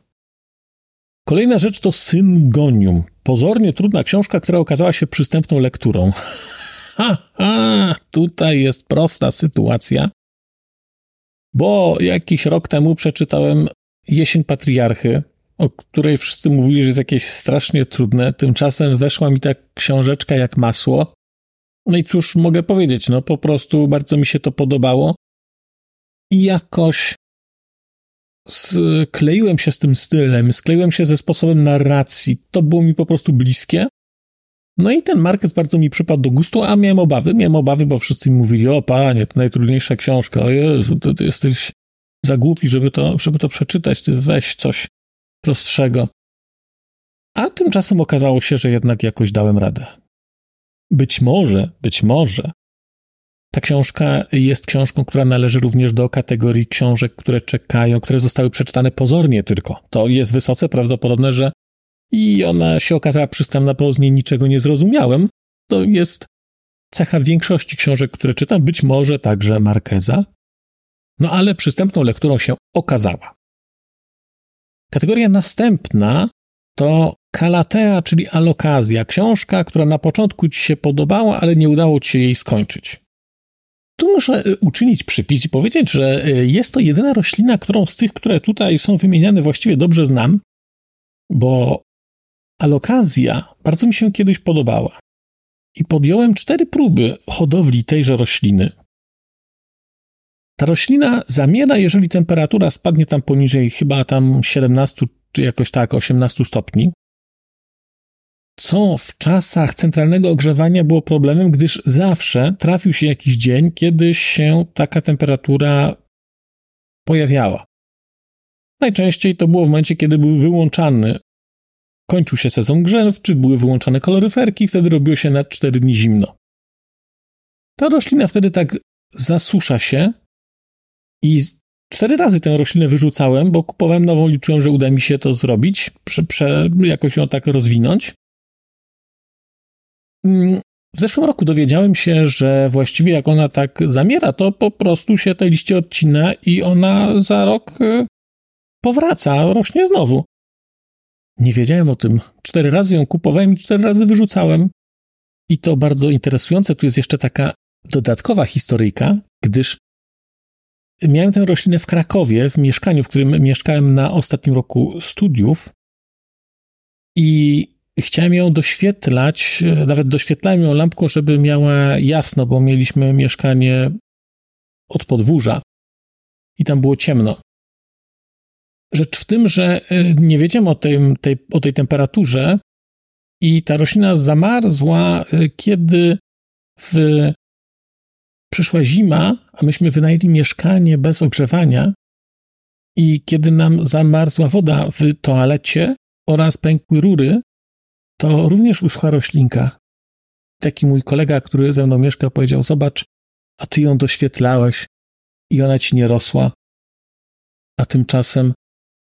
Kolejna 1.29 1.59
rzecz 1.59 1.81
to 1.81 1.93
Syngonium. 1.93 3.03
Pozornie 3.23 3.73
trudna 3.73 4.05
książka, 4.05 4.41
która 4.41 4.59
okazała 4.59 4.93
się 4.93 5.07
przystępną 5.07 5.59
lekturą. 5.59 6.13
Ha, 6.99 7.17
ha, 7.35 7.95
tutaj 8.11 8.61
jest 8.61 8.87
prosta 8.87 9.33
sytuacja, 9.33 10.11
bo 11.55 11.97
jakiś 12.01 12.47
rok 12.47 12.69
temu 12.69 12.95
przeczytałem 12.95 13.69
Jesień 14.09 14.45
Patriarchy 14.45 15.23
o 15.59 15.71
której 15.71 16.19
wszyscy 16.19 16.51
mówili, 16.51 16.83
że 16.83 16.89
jest 16.89 16.99
jakieś 16.99 17.25
strasznie 17.25 17.87
trudne. 17.87 18.33
Tymczasem 18.33 18.97
weszła 18.97 19.31
mi 19.31 19.41
ta 19.41 19.51
książeczka 19.75 20.35
jak 20.35 20.57
masło. 20.57 21.13
No 21.87 21.99
i 21.99 22.05
cóż 22.05 22.37
mogę 22.37 22.63
powiedzieć, 22.63 23.09
no 23.09 23.23
po 23.23 23.39
prostu 23.39 23.89
bardzo 23.89 24.17
mi 24.17 24.27
się 24.27 24.41
to 24.41 24.53
podobało. 24.53 25.15
I 26.33 26.43
jakoś 26.43 27.15
skleiłem 28.49 29.59
się 29.59 29.73
z 29.73 29.79
tym 29.79 29.97
stylem, 29.97 30.53
skleiłem 30.53 30.93
się 30.93 31.07
ze 31.07 31.17
sposobem 31.17 31.65
narracji. 31.65 32.43
To 32.51 32.63
było 32.63 32.83
mi 32.83 32.95
po 32.95 33.07
prostu 33.07 33.33
bliskie. 33.33 33.87
No 34.79 34.91
i 34.91 35.03
ten 35.03 35.19
Marquez 35.19 35.53
bardzo 35.53 35.79
mi 35.79 35.91
przypadł 35.91 36.23
do 36.23 36.31
gustu, 36.31 36.63
a 36.63 36.77
miałem 36.77 36.99
obawy. 36.99 37.35
Miałem 37.35 37.57
obawy, 37.57 37.87
bo 37.87 37.99
wszyscy 37.99 38.31
mi 38.31 38.37
mówili, 38.37 38.69
o 38.69 38.83
panie, 38.83 39.27
to 39.27 39.41
najtrudniejsza 39.41 39.97
książka, 39.97 40.43
o 40.43 40.51
Jezu, 40.51 40.99
to 40.99 41.15
ty 41.15 41.25
jesteś 41.25 41.73
za 42.25 42.37
głupi, 42.37 42.69
żeby 42.69 42.91
to, 42.91 43.19
żeby 43.19 43.39
to 43.39 43.49
przeczytać, 43.49 44.03
ty 44.03 44.17
weź 44.17 44.55
coś 44.55 44.87
prostszego. 45.45 46.09
A 47.37 47.51
tymczasem 47.51 48.01
okazało 48.01 48.41
się, 48.41 48.59
że 48.59 48.71
jednak 48.71 49.03
jakoś 49.03 49.33
dałem 49.33 49.59
radę. 49.59 49.87
Być 50.91 51.21
może, 51.21 51.71
być 51.81 52.03
może 52.03 52.51
ta 53.53 53.61
książka 53.61 54.25
jest 54.33 54.67
książką, 54.67 55.05
która 55.05 55.25
należy 55.25 55.59
również 55.59 55.93
do 55.93 56.09
kategorii 56.09 56.67
książek, 56.67 57.17
które 57.17 57.41
czekają, 57.41 58.01
które 58.01 58.21
zostały 58.21 58.51
przeczytane 58.51 58.91
pozornie 58.91 59.43
tylko. 59.43 59.81
To 59.91 60.09
jest 60.09 60.33
wysoce 60.33 60.69
prawdopodobne, 60.69 61.33
że 61.33 61.53
i 62.13 62.45
ona 62.45 62.81
się 62.81 62.97
okazała 62.97 63.27
przystępna, 63.27 63.75
bo 63.75 63.91
niej 63.99 64.13
niczego 64.13 64.47
nie 64.47 64.61
zrozumiałem. 64.61 65.29
To 65.71 65.85
jest 65.85 66.27
cecha 66.95 67.21
większości 67.21 67.77
książek, 67.77 68.11
które 68.11 68.35
czytam, 68.35 68.63
być 68.63 68.83
może 68.83 69.19
także 69.19 69.61
Markeza. 69.61 70.25
No 71.21 71.31
ale 71.31 71.55
przystępną 71.55 72.03
lekturą 72.03 72.39
się 72.39 72.55
okazała. 72.75 73.35
Kategoria 74.91 75.29
następna 75.29 76.29
to 76.79 77.15
Kalatea, 77.33 78.03
czyli 78.03 78.29
Alokazja, 78.29 79.05
książka, 79.05 79.65
która 79.65 79.85
na 79.85 79.99
początku 79.99 80.49
ci 80.49 80.61
się 80.61 80.77
podobała, 80.77 81.41
ale 81.41 81.57
nie 81.57 81.69
udało 81.69 82.01
ci 82.01 82.11
się 82.11 82.19
jej 82.19 82.35
skończyć. 82.35 83.01
Tu 83.97 84.07
muszę 84.07 84.47
y, 84.47 84.57
uczynić 84.61 85.03
przypis 85.03 85.45
i 85.45 85.49
powiedzieć, 85.49 85.91
że 85.91 86.27
y, 86.27 86.47
jest 86.47 86.75
to 86.75 86.81
jedyna 86.81 87.13
roślina, 87.13 87.59
którą 87.59 87.87
z 87.87 87.97
tych, 87.97 88.13
które 88.13 88.41
tutaj 88.41 88.79
są 88.79 88.97
wymieniane, 88.97 89.43
właściwie 89.43 89.77
dobrze 89.77 90.07
znam, 90.07 90.41
bo 91.31 91.83
alokazja 92.59 93.55
bardzo 93.65 93.87
mi 93.87 93.95
się 93.95 94.13
kiedyś 94.13 94.39
podobała. 94.39 94.99
I 95.77 95.85
podjąłem 95.85 96.35
cztery 96.35 96.67
próby 96.67 97.17
hodowli 97.31 97.85
tejże 97.85 98.17
rośliny. 98.17 98.71
Ta 100.59 100.67
roślina 100.67 101.23
zamiera, 101.27 101.77
jeżeli 101.77 102.09
temperatura 102.09 102.71
spadnie 102.71 103.07
tam 103.07 103.23
poniżej 103.23 103.71
chyba 103.71 104.05
tam 104.05 104.43
17 104.43 105.07
czy 105.33 105.43
jakoś 105.43 105.71
tak 105.71 105.95
18 105.95 106.45
stopni 106.45 106.93
co 108.59 108.99
w 108.99 109.19
czasach 109.19 109.75
centralnego 109.75 110.31
ogrzewania 110.31 110.85
było 110.85 111.03
problemem, 111.03 111.51
gdyż 111.51 111.83
zawsze 111.85 112.55
trafił 112.59 112.93
się 112.93 113.07
jakiś 113.07 113.37
dzień, 113.37 113.73
kiedy 113.73 114.15
się 114.15 114.65
taka 114.75 115.01
temperatura 115.01 115.97
pojawiała. 117.05 117.65
Najczęściej 118.81 119.37
to 119.37 119.49
było 119.49 119.65
w 119.65 119.69
momencie, 119.69 119.97
kiedy 119.97 120.19
był 120.19 120.39
wyłączany, 120.39 121.19
kończył 122.11 122.39
się 122.39 122.51
sezon 122.51 122.83
grzewczy, 122.83 123.35
były 123.35 123.59
wyłączane 123.59 124.01
koloryferki 124.01 124.69
wtedy 124.69 124.89
robiło 124.89 125.17
się 125.17 125.31
na 125.31 125.45
4 125.45 125.81
dni 125.81 125.95
zimno. 125.95 126.37
Ta 127.79 127.89
roślina 127.89 128.27
wtedy 128.27 128.51
tak 128.51 128.77
zasusza 129.13 129.79
się 129.79 130.13
i 131.25 131.43
cztery 131.93 132.17
razy 132.17 132.41
tę 132.41 132.57
roślinę 132.57 132.89
wyrzucałem, 132.89 133.51
bo 133.51 133.63
kupowałem 133.63 134.05
nową, 134.05 134.29
liczyłem, 134.29 134.63
że 134.63 134.71
uda 134.71 134.91
mi 134.91 135.01
się 135.01 135.19
to 135.19 135.35
zrobić, 135.35 135.91
prze, 136.05 136.23
prze, 136.23 136.69
jakoś 136.81 137.17
ją 137.17 137.29
tak 137.29 137.47
rozwinąć. 137.47 138.15
Mm, 140.25 140.61
w 140.97 141.01
zeszłym 141.01 141.27
roku 141.27 141.45
dowiedziałem 141.45 141.95
się, 141.95 142.29
że 142.29 142.69
właściwie 142.73 143.13
jak 143.13 143.29
ona 143.29 143.49
tak 143.49 143.79
zamiera, 143.87 144.33
to 144.33 144.53
po 144.53 144.71
prostu 144.71 145.19
się 145.19 145.35
te 145.35 145.49
liście 145.49 145.79
odcina 145.79 146.33
i 146.33 146.63
ona 146.63 147.21
za 147.21 147.45
rok 147.45 147.81
y, 147.81 148.07
powraca, 148.85 149.53
rośnie 149.53 149.87
znowu. 149.87 150.25
Nie 151.39 151.53
wiedziałem 151.53 151.89
o 151.89 151.97
tym. 151.97 152.21
Cztery 152.43 152.71
razy 152.71 152.95
ją 152.95 153.07
kupowałem 153.07 153.53
i 153.53 153.57
cztery 153.57 153.85
razy 153.85 154.07
wyrzucałem. 154.07 154.71
I 155.49 155.59
to 155.59 155.77
bardzo 155.77 156.11
interesujące. 156.11 156.75
Tu 156.75 156.87
jest 156.87 156.97
jeszcze 156.97 157.19
taka 157.19 157.55
dodatkowa 157.85 158.45
historyjka, 158.45 159.17
gdyż 159.45 159.79
miałem 161.03 161.33
tę 161.33 161.45
roślinę 161.45 161.79
w 161.79 161.87
Krakowie, 161.87 162.51
w 162.51 162.59
mieszkaniu, 162.59 163.03
w 163.05 163.09
którym 163.09 163.43
mieszkałem 163.43 163.95
na 163.95 164.13
ostatnim 164.13 164.55
roku 164.55 165.01
studiów. 165.01 165.71
I 167.17 167.67
chciałem 167.99 168.35
ją 168.35 168.53
doświetlać, 168.53 169.65
nawet 169.87 170.09
doświetlałem 170.09 170.63
ją 170.63 170.75
lampką, 170.75 171.09
żeby 171.09 171.39
miała 171.39 171.99
jasno, 171.99 172.47
bo 172.47 172.61
mieliśmy 172.61 173.13
mieszkanie 173.13 173.91
od 174.89 175.05
podwórza 175.05 175.63
i 176.59 176.65
tam 176.65 176.81
było 176.81 176.97
ciemno. 176.97 177.41
Rzecz 178.95 179.19
w 179.19 179.25
tym, 179.25 179.49
że 179.49 179.81
y, 179.93 180.15
nie 180.19 180.39
wiedziałem 180.39 180.69
o 180.69 180.75
tej, 180.75 180.99
tej, 181.21 181.37
o 181.53 181.61
tej 181.61 181.73
temperaturze 181.73 182.59
i 183.43 183.63
ta 183.63 183.77
roślina 183.77 184.17
zamarzła, 184.17 185.25
y, 185.33 185.51
kiedy 185.57 186.19
w, 186.81 186.95
przyszła 188.53 188.85
zima, 188.85 189.37
a 189.53 189.67
myśmy 189.67 189.91
wynajęli 189.91 190.29
mieszkanie 190.29 190.99
bez 190.99 191.23
ogrzewania 191.23 191.93
i 192.97 193.21
kiedy 193.25 193.51
nam 193.51 193.87
zamarzła 193.87 194.49
woda 194.49 194.91
w 194.91 195.21
toalecie 195.21 195.97
oraz 196.29 196.57
pękły 196.57 197.01
rury, 197.01 197.41
to 198.21 198.49
również 198.49 198.83
uschła 198.83 199.11
roślinka. 199.11 199.79
Taki 200.61 200.87
mój 200.87 201.03
kolega, 201.03 201.41
który 201.41 201.73
ze 201.73 201.87
mną 201.87 201.99
mieszka, 201.99 202.31
powiedział: 202.31 202.63
Zobacz, 202.63 203.05
a 203.61 203.67
ty 203.67 203.81
ją 203.81 203.99
doświetlałeś 203.99 204.87
i 205.51 205.63
ona 205.63 205.79
ci 205.79 205.97
nie 205.97 206.09
rosła, 206.09 206.53
a 207.81 207.87
tymczasem 207.87 208.53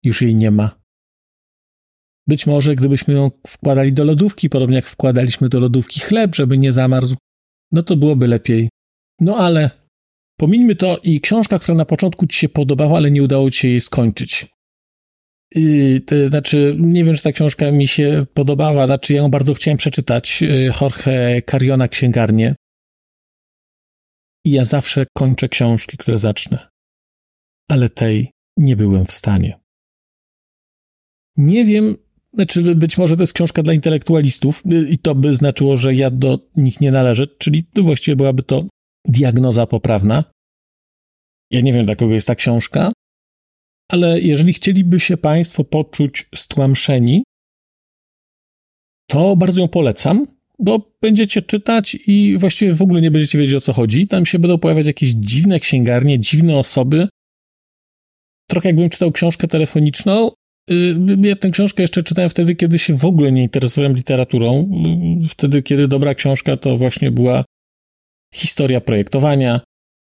już 0.03 0.21
jej 0.21 0.35
nie 0.35 0.51
ma. 0.51 0.81
Być 2.27 2.47
może 2.47 2.75
gdybyśmy 2.75 3.13
ją 3.13 3.31
wkładali 3.47 3.93
do 3.93 4.03
lodówki, 4.03 4.49
podobnie 4.49 4.75
jak 4.75 4.85
wkładaliśmy 4.85 5.49
do 5.49 5.59
lodówki 5.59 5.99
chleb, 5.99 6.35
żeby 6.35 6.57
nie 6.57 6.71
zamarzł, 6.71 7.15
no 7.71 7.83
to 7.83 7.97
byłoby 7.97 8.27
lepiej. 8.27 8.69
No 9.19 9.37
ale 9.37 9.69
pomińmy 10.39 10.75
to 10.75 10.97
i 11.03 11.21
książka, 11.21 11.59
która 11.59 11.77
na 11.77 11.85
początku 11.85 12.27
ci 12.27 12.39
się 12.39 12.49
podobała, 12.49 12.97
ale 12.97 13.11
nie 13.11 13.23
udało 13.23 13.51
ci 13.51 13.59
się 13.59 13.67
jej 13.67 13.81
skończyć. 13.81 14.45
I, 15.55 15.99
to 16.07 16.27
znaczy, 16.27 16.75
nie 16.79 17.05
wiem, 17.05 17.15
czy 17.15 17.23
ta 17.23 17.31
książka 17.31 17.71
mi 17.71 17.87
się 17.87 18.25
podobała, 18.33 18.85
znaczy 18.85 19.13
ja 19.13 19.21
ją 19.21 19.31
bardzo 19.31 19.53
chciałem 19.53 19.77
przeczytać, 19.77 20.43
y, 20.43 20.71
Jorge 20.81 21.41
Cariona 21.51 21.87
Księgarnię. 21.87 22.55
I 24.45 24.51
ja 24.51 24.65
zawsze 24.65 25.05
kończę 25.17 25.49
książki, 25.49 25.97
które 25.97 26.17
zacznę. 26.17 26.69
Ale 27.69 27.89
tej 27.89 28.31
nie 28.57 28.75
byłem 28.75 29.05
w 29.05 29.11
stanie. 29.11 29.60
Nie 31.37 31.65
wiem, 31.65 31.95
znaczy 32.33 32.75
być 32.75 32.97
może 32.97 33.15
to 33.17 33.23
jest 33.23 33.33
książka 33.33 33.63
dla 33.63 33.73
intelektualistów 33.73 34.63
y, 34.73 34.89
i 34.89 34.97
to 34.97 35.15
by 35.15 35.35
znaczyło, 35.35 35.77
że 35.77 35.95
ja 35.95 36.11
do 36.11 36.49
nich 36.55 36.81
nie 36.81 36.91
należę, 36.91 37.27
czyli 37.27 37.65
właściwie 37.75 38.15
byłaby 38.15 38.43
to 38.43 38.65
diagnoza 39.05 39.67
poprawna. 39.67 40.23
Ja 41.51 41.61
nie 41.61 41.73
wiem, 41.73 41.85
dla 41.85 41.95
kogo 41.95 42.13
jest 42.13 42.27
ta 42.27 42.35
książka, 42.35 42.91
ale 43.91 44.21
jeżeli 44.21 44.53
chcieliby 44.53 44.99
się 44.99 45.17
Państwo 45.17 45.63
poczuć 45.63 46.29
stłamszeni, 46.35 47.23
to 49.09 49.35
bardzo 49.35 49.61
ją 49.61 49.67
polecam, 49.67 50.27
bo 50.59 50.91
będziecie 51.01 51.41
czytać 51.41 51.97
i 52.07 52.37
właściwie 52.39 52.73
w 52.73 52.81
ogóle 52.81 53.01
nie 53.01 53.11
będziecie 53.11 53.37
wiedzieć 53.37 53.55
o 53.55 53.61
co 53.61 53.73
chodzi. 53.73 54.07
Tam 54.07 54.25
się 54.25 54.39
będą 54.39 54.57
pojawiać 54.57 54.87
jakieś 54.87 55.09
dziwne 55.09 55.59
księgarnie, 55.59 56.19
dziwne 56.19 56.57
osoby. 56.57 57.07
Trochę 58.49 58.69
jakbym 58.69 58.89
czytał 58.89 59.11
książkę 59.11 59.47
telefoniczną. 59.47 60.31
Y, 60.69 60.95
ja 61.21 61.35
tę 61.35 61.49
książkę 61.49 61.83
jeszcze 61.83 62.03
czytałem 62.03 62.29
wtedy, 62.29 62.55
kiedy 62.55 62.79
się 62.79 62.95
w 62.95 63.05
ogóle 63.05 63.31
nie 63.31 63.43
interesowałem 63.43 63.95
literaturą. 63.95 64.69
Y, 65.25 65.27
wtedy, 65.27 65.63
kiedy 65.63 65.87
dobra 65.87 66.15
książka 66.15 66.57
to 66.57 66.77
właśnie 66.77 67.11
była 67.11 67.45
historia 68.33 68.81
projektowania, 68.81 69.61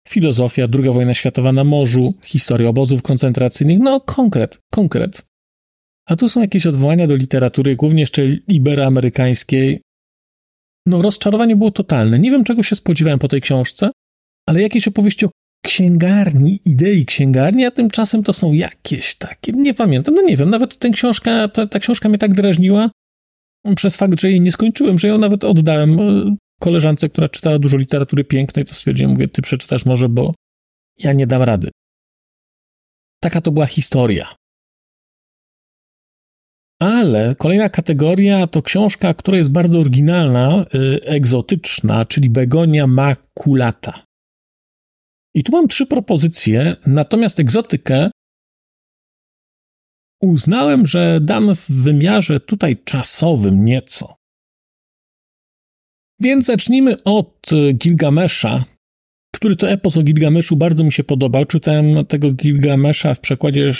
filozofia, 0.08 0.66
II 0.74 0.92
wojna 0.92 1.14
światowa 1.14 1.52
na 1.52 1.64
morzu, 1.64 2.14
historia 2.24 2.68
obozów 2.68 3.02
koncentracyjnych, 3.02 3.78
no 3.78 4.00
konkret, 4.00 4.60
konkret. 4.70 5.24
A 6.06 6.16
tu 6.16 6.28
są 6.28 6.40
jakieś 6.40 6.66
odwołania 6.66 7.06
do 7.06 7.16
literatury, 7.16 7.76
głównie 7.76 8.00
jeszcze 8.00 8.22
iberoamerykańskiej. 8.48 9.80
No 10.86 11.02
rozczarowanie 11.02 11.56
było 11.56 11.70
totalne. 11.70 12.18
Nie 12.18 12.30
wiem, 12.30 12.44
czego 12.44 12.62
się 12.62 12.76
spodziewałem 12.76 13.18
po 13.18 13.28
tej 13.28 13.40
książce, 13.40 13.90
ale 14.46 14.62
jakieś 14.62 14.88
opowieści 14.88 15.26
o 15.26 15.30
księgarni, 15.62 16.60
idei 16.64 17.06
księgarni, 17.06 17.64
a 17.64 17.70
tymczasem 17.70 18.22
to 18.22 18.32
są 18.32 18.52
jakieś 18.52 19.14
takie, 19.14 19.52
nie 19.52 19.74
pamiętam, 19.74 20.14
no 20.14 20.22
nie 20.22 20.36
wiem, 20.36 20.50
nawet 20.50 20.78
tę 20.78 20.90
książkę, 20.90 21.48
ta, 21.48 21.66
ta 21.66 21.78
książka 21.78 22.08
mnie 22.08 22.18
tak 22.18 22.34
drażniła, 22.34 22.90
przez 23.76 23.96
fakt, 23.96 24.20
że 24.20 24.30
jej 24.30 24.40
nie 24.40 24.52
skończyłem, 24.52 24.98
że 24.98 25.08
ją 25.08 25.18
nawet 25.18 25.44
oddałem 25.44 25.98
koleżance, 26.60 27.08
która 27.08 27.28
czytała 27.28 27.58
dużo 27.58 27.76
literatury 27.76 28.24
pięknej, 28.24 28.64
to 28.64 28.74
stwierdziłem, 28.74 29.10
mówię, 29.10 29.28
ty 29.28 29.42
przeczytasz 29.42 29.86
może, 29.86 30.08
bo 30.08 30.34
ja 31.04 31.12
nie 31.12 31.26
dam 31.26 31.42
rady. 31.42 31.70
Taka 33.20 33.40
to 33.40 33.52
była 33.52 33.66
historia. 33.66 34.34
Ale 36.80 37.34
kolejna 37.34 37.68
kategoria 37.68 38.46
to 38.46 38.62
książka, 38.62 39.14
która 39.14 39.36
jest 39.38 39.50
bardzo 39.50 39.78
oryginalna, 39.78 40.64
yy, 40.72 41.00
egzotyczna, 41.04 42.06
czyli 42.06 42.30
Begonia 42.30 42.86
maculata. 42.86 44.07
I 45.38 45.42
tu 45.42 45.52
mam 45.52 45.68
trzy 45.68 45.86
propozycje, 45.86 46.76
natomiast 46.86 47.40
egzotykę 47.40 48.10
uznałem, 50.22 50.86
że 50.86 51.20
dam 51.22 51.54
w 51.54 51.70
wymiarze 51.70 52.40
tutaj 52.40 52.82
czasowym 52.84 53.64
nieco. 53.64 54.14
Więc 56.20 56.46
zacznijmy 56.46 57.02
od 57.02 57.50
Gilgamesza, 57.74 58.64
który 59.34 59.56
to 59.56 59.70
epos 59.70 59.96
o 59.96 60.02
Gilgameszu 60.02 60.56
bardzo 60.56 60.84
mi 60.84 60.92
się 60.92 61.04
podobał. 61.04 61.44
Czytałem 61.44 62.06
tego 62.06 62.32
Gilgamesza 62.32 63.14
w 63.14 63.20
przekładzie 63.20 63.72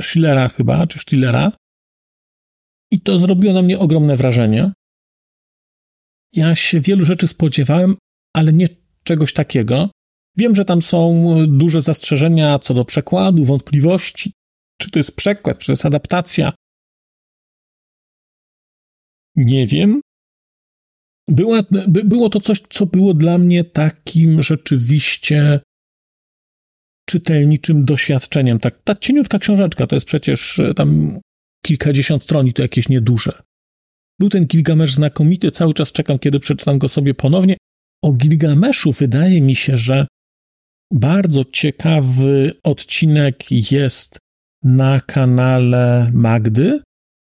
Schillera 0.00 0.48
chyba, 0.48 0.86
czy 0.86 0.98
Stillera. 0.98 1.52
I 2.90 3.00
to 3.00 3.18
zrobiło 3.18 3.54
na 3.54 3.62
mnie 3.62 3.78
ogromne 3.78 4.16
wrażenie. 4.16 4.72
Ja 6.32 6.54
się 6.56 6.80
wielu 6.80 7.04
rzeczy 7.04 7.28
spodziewałem, 7.28 7.96
ale 8.36 8.52
nie 8.52 8.68
czegoś 9.04 9.32
takiego. 9.32 9.90
Wiem, 10.40 10.54
że 10.54 10.64
tam 10.64 10.82
są 10.82 11.34
duże 11.48 11.80
zastrzeżenia 11.80 12.58
co 12.58 12.74
do 12.74 12.84
przekładu, 12.84 13.44
wątpliwości, 13.44 14.32
czy 14.80 14.90
to 14.90 14.98
jest 14.98 15.16
przekład, 15.16 15.58
czy 15.58 15.66
to 15.66 15.72
jest 15.72 15.86
adaptacja. 15.86 16.52
Nie 19.36 19.66
wiem. 19.66 20.00
Była, 21.28 21.62
by, 21.88 22.04
było 22.04 22.28
to 22.28 22.40
coś, 22.40 22.60
co 22.70 22.86
było 22.86 23.14
dla 23.14 23.38
mnie 23.38 23.64
takim 23.64 24.42
rzeczywiście 24.42 25.60
czytelniczym 27.08 27.84
doświadczeniem. 27.84 28.58
Tak, 28.58 28.82
ta 28.84 28.94
cieniutka 28.94 29.38
książeczka 29.38 29.86
to 29.86 29.96
jest 29.96 30.06
przecież 30.06 30.58
e, 30.58 30.74
tam 30.74 31.18
kilkadziesiąt 31.66 32.22
stron 32.22 32.46
i 32.46 32.52
to 32.52 32.62
jakieś 32.62 32.88
nieduże. 32.88 33.42
Był 34.20 34.28
ten 34.28 34.46
Gilgamesz 34.46 34.94
znakomity, 34.94 35.50
cały 35.50 35.74
czas 35.74 35.92
czekam, 35.92 36.18
kiedy 36.18 36.40
przeczytam 36.40 36.78
go 36.78 36.88
sobie 36.88 37.14
ponownie. 37.14 37.56
O 38.04 38.12
Gilgameszu 38.12 38.92
wydaje 38.92 39.40
mi 39.40 39.56
się, 39.56 39.76
że 39.76 40.06
bardzo 40.90 41.44
ciekawy 41.44 42.52
odcinek 42.64 43.44
jest 43.72 44.18
na 44.62 45.00
kanale 45.00 46.10
Magdy. 46.14 46.80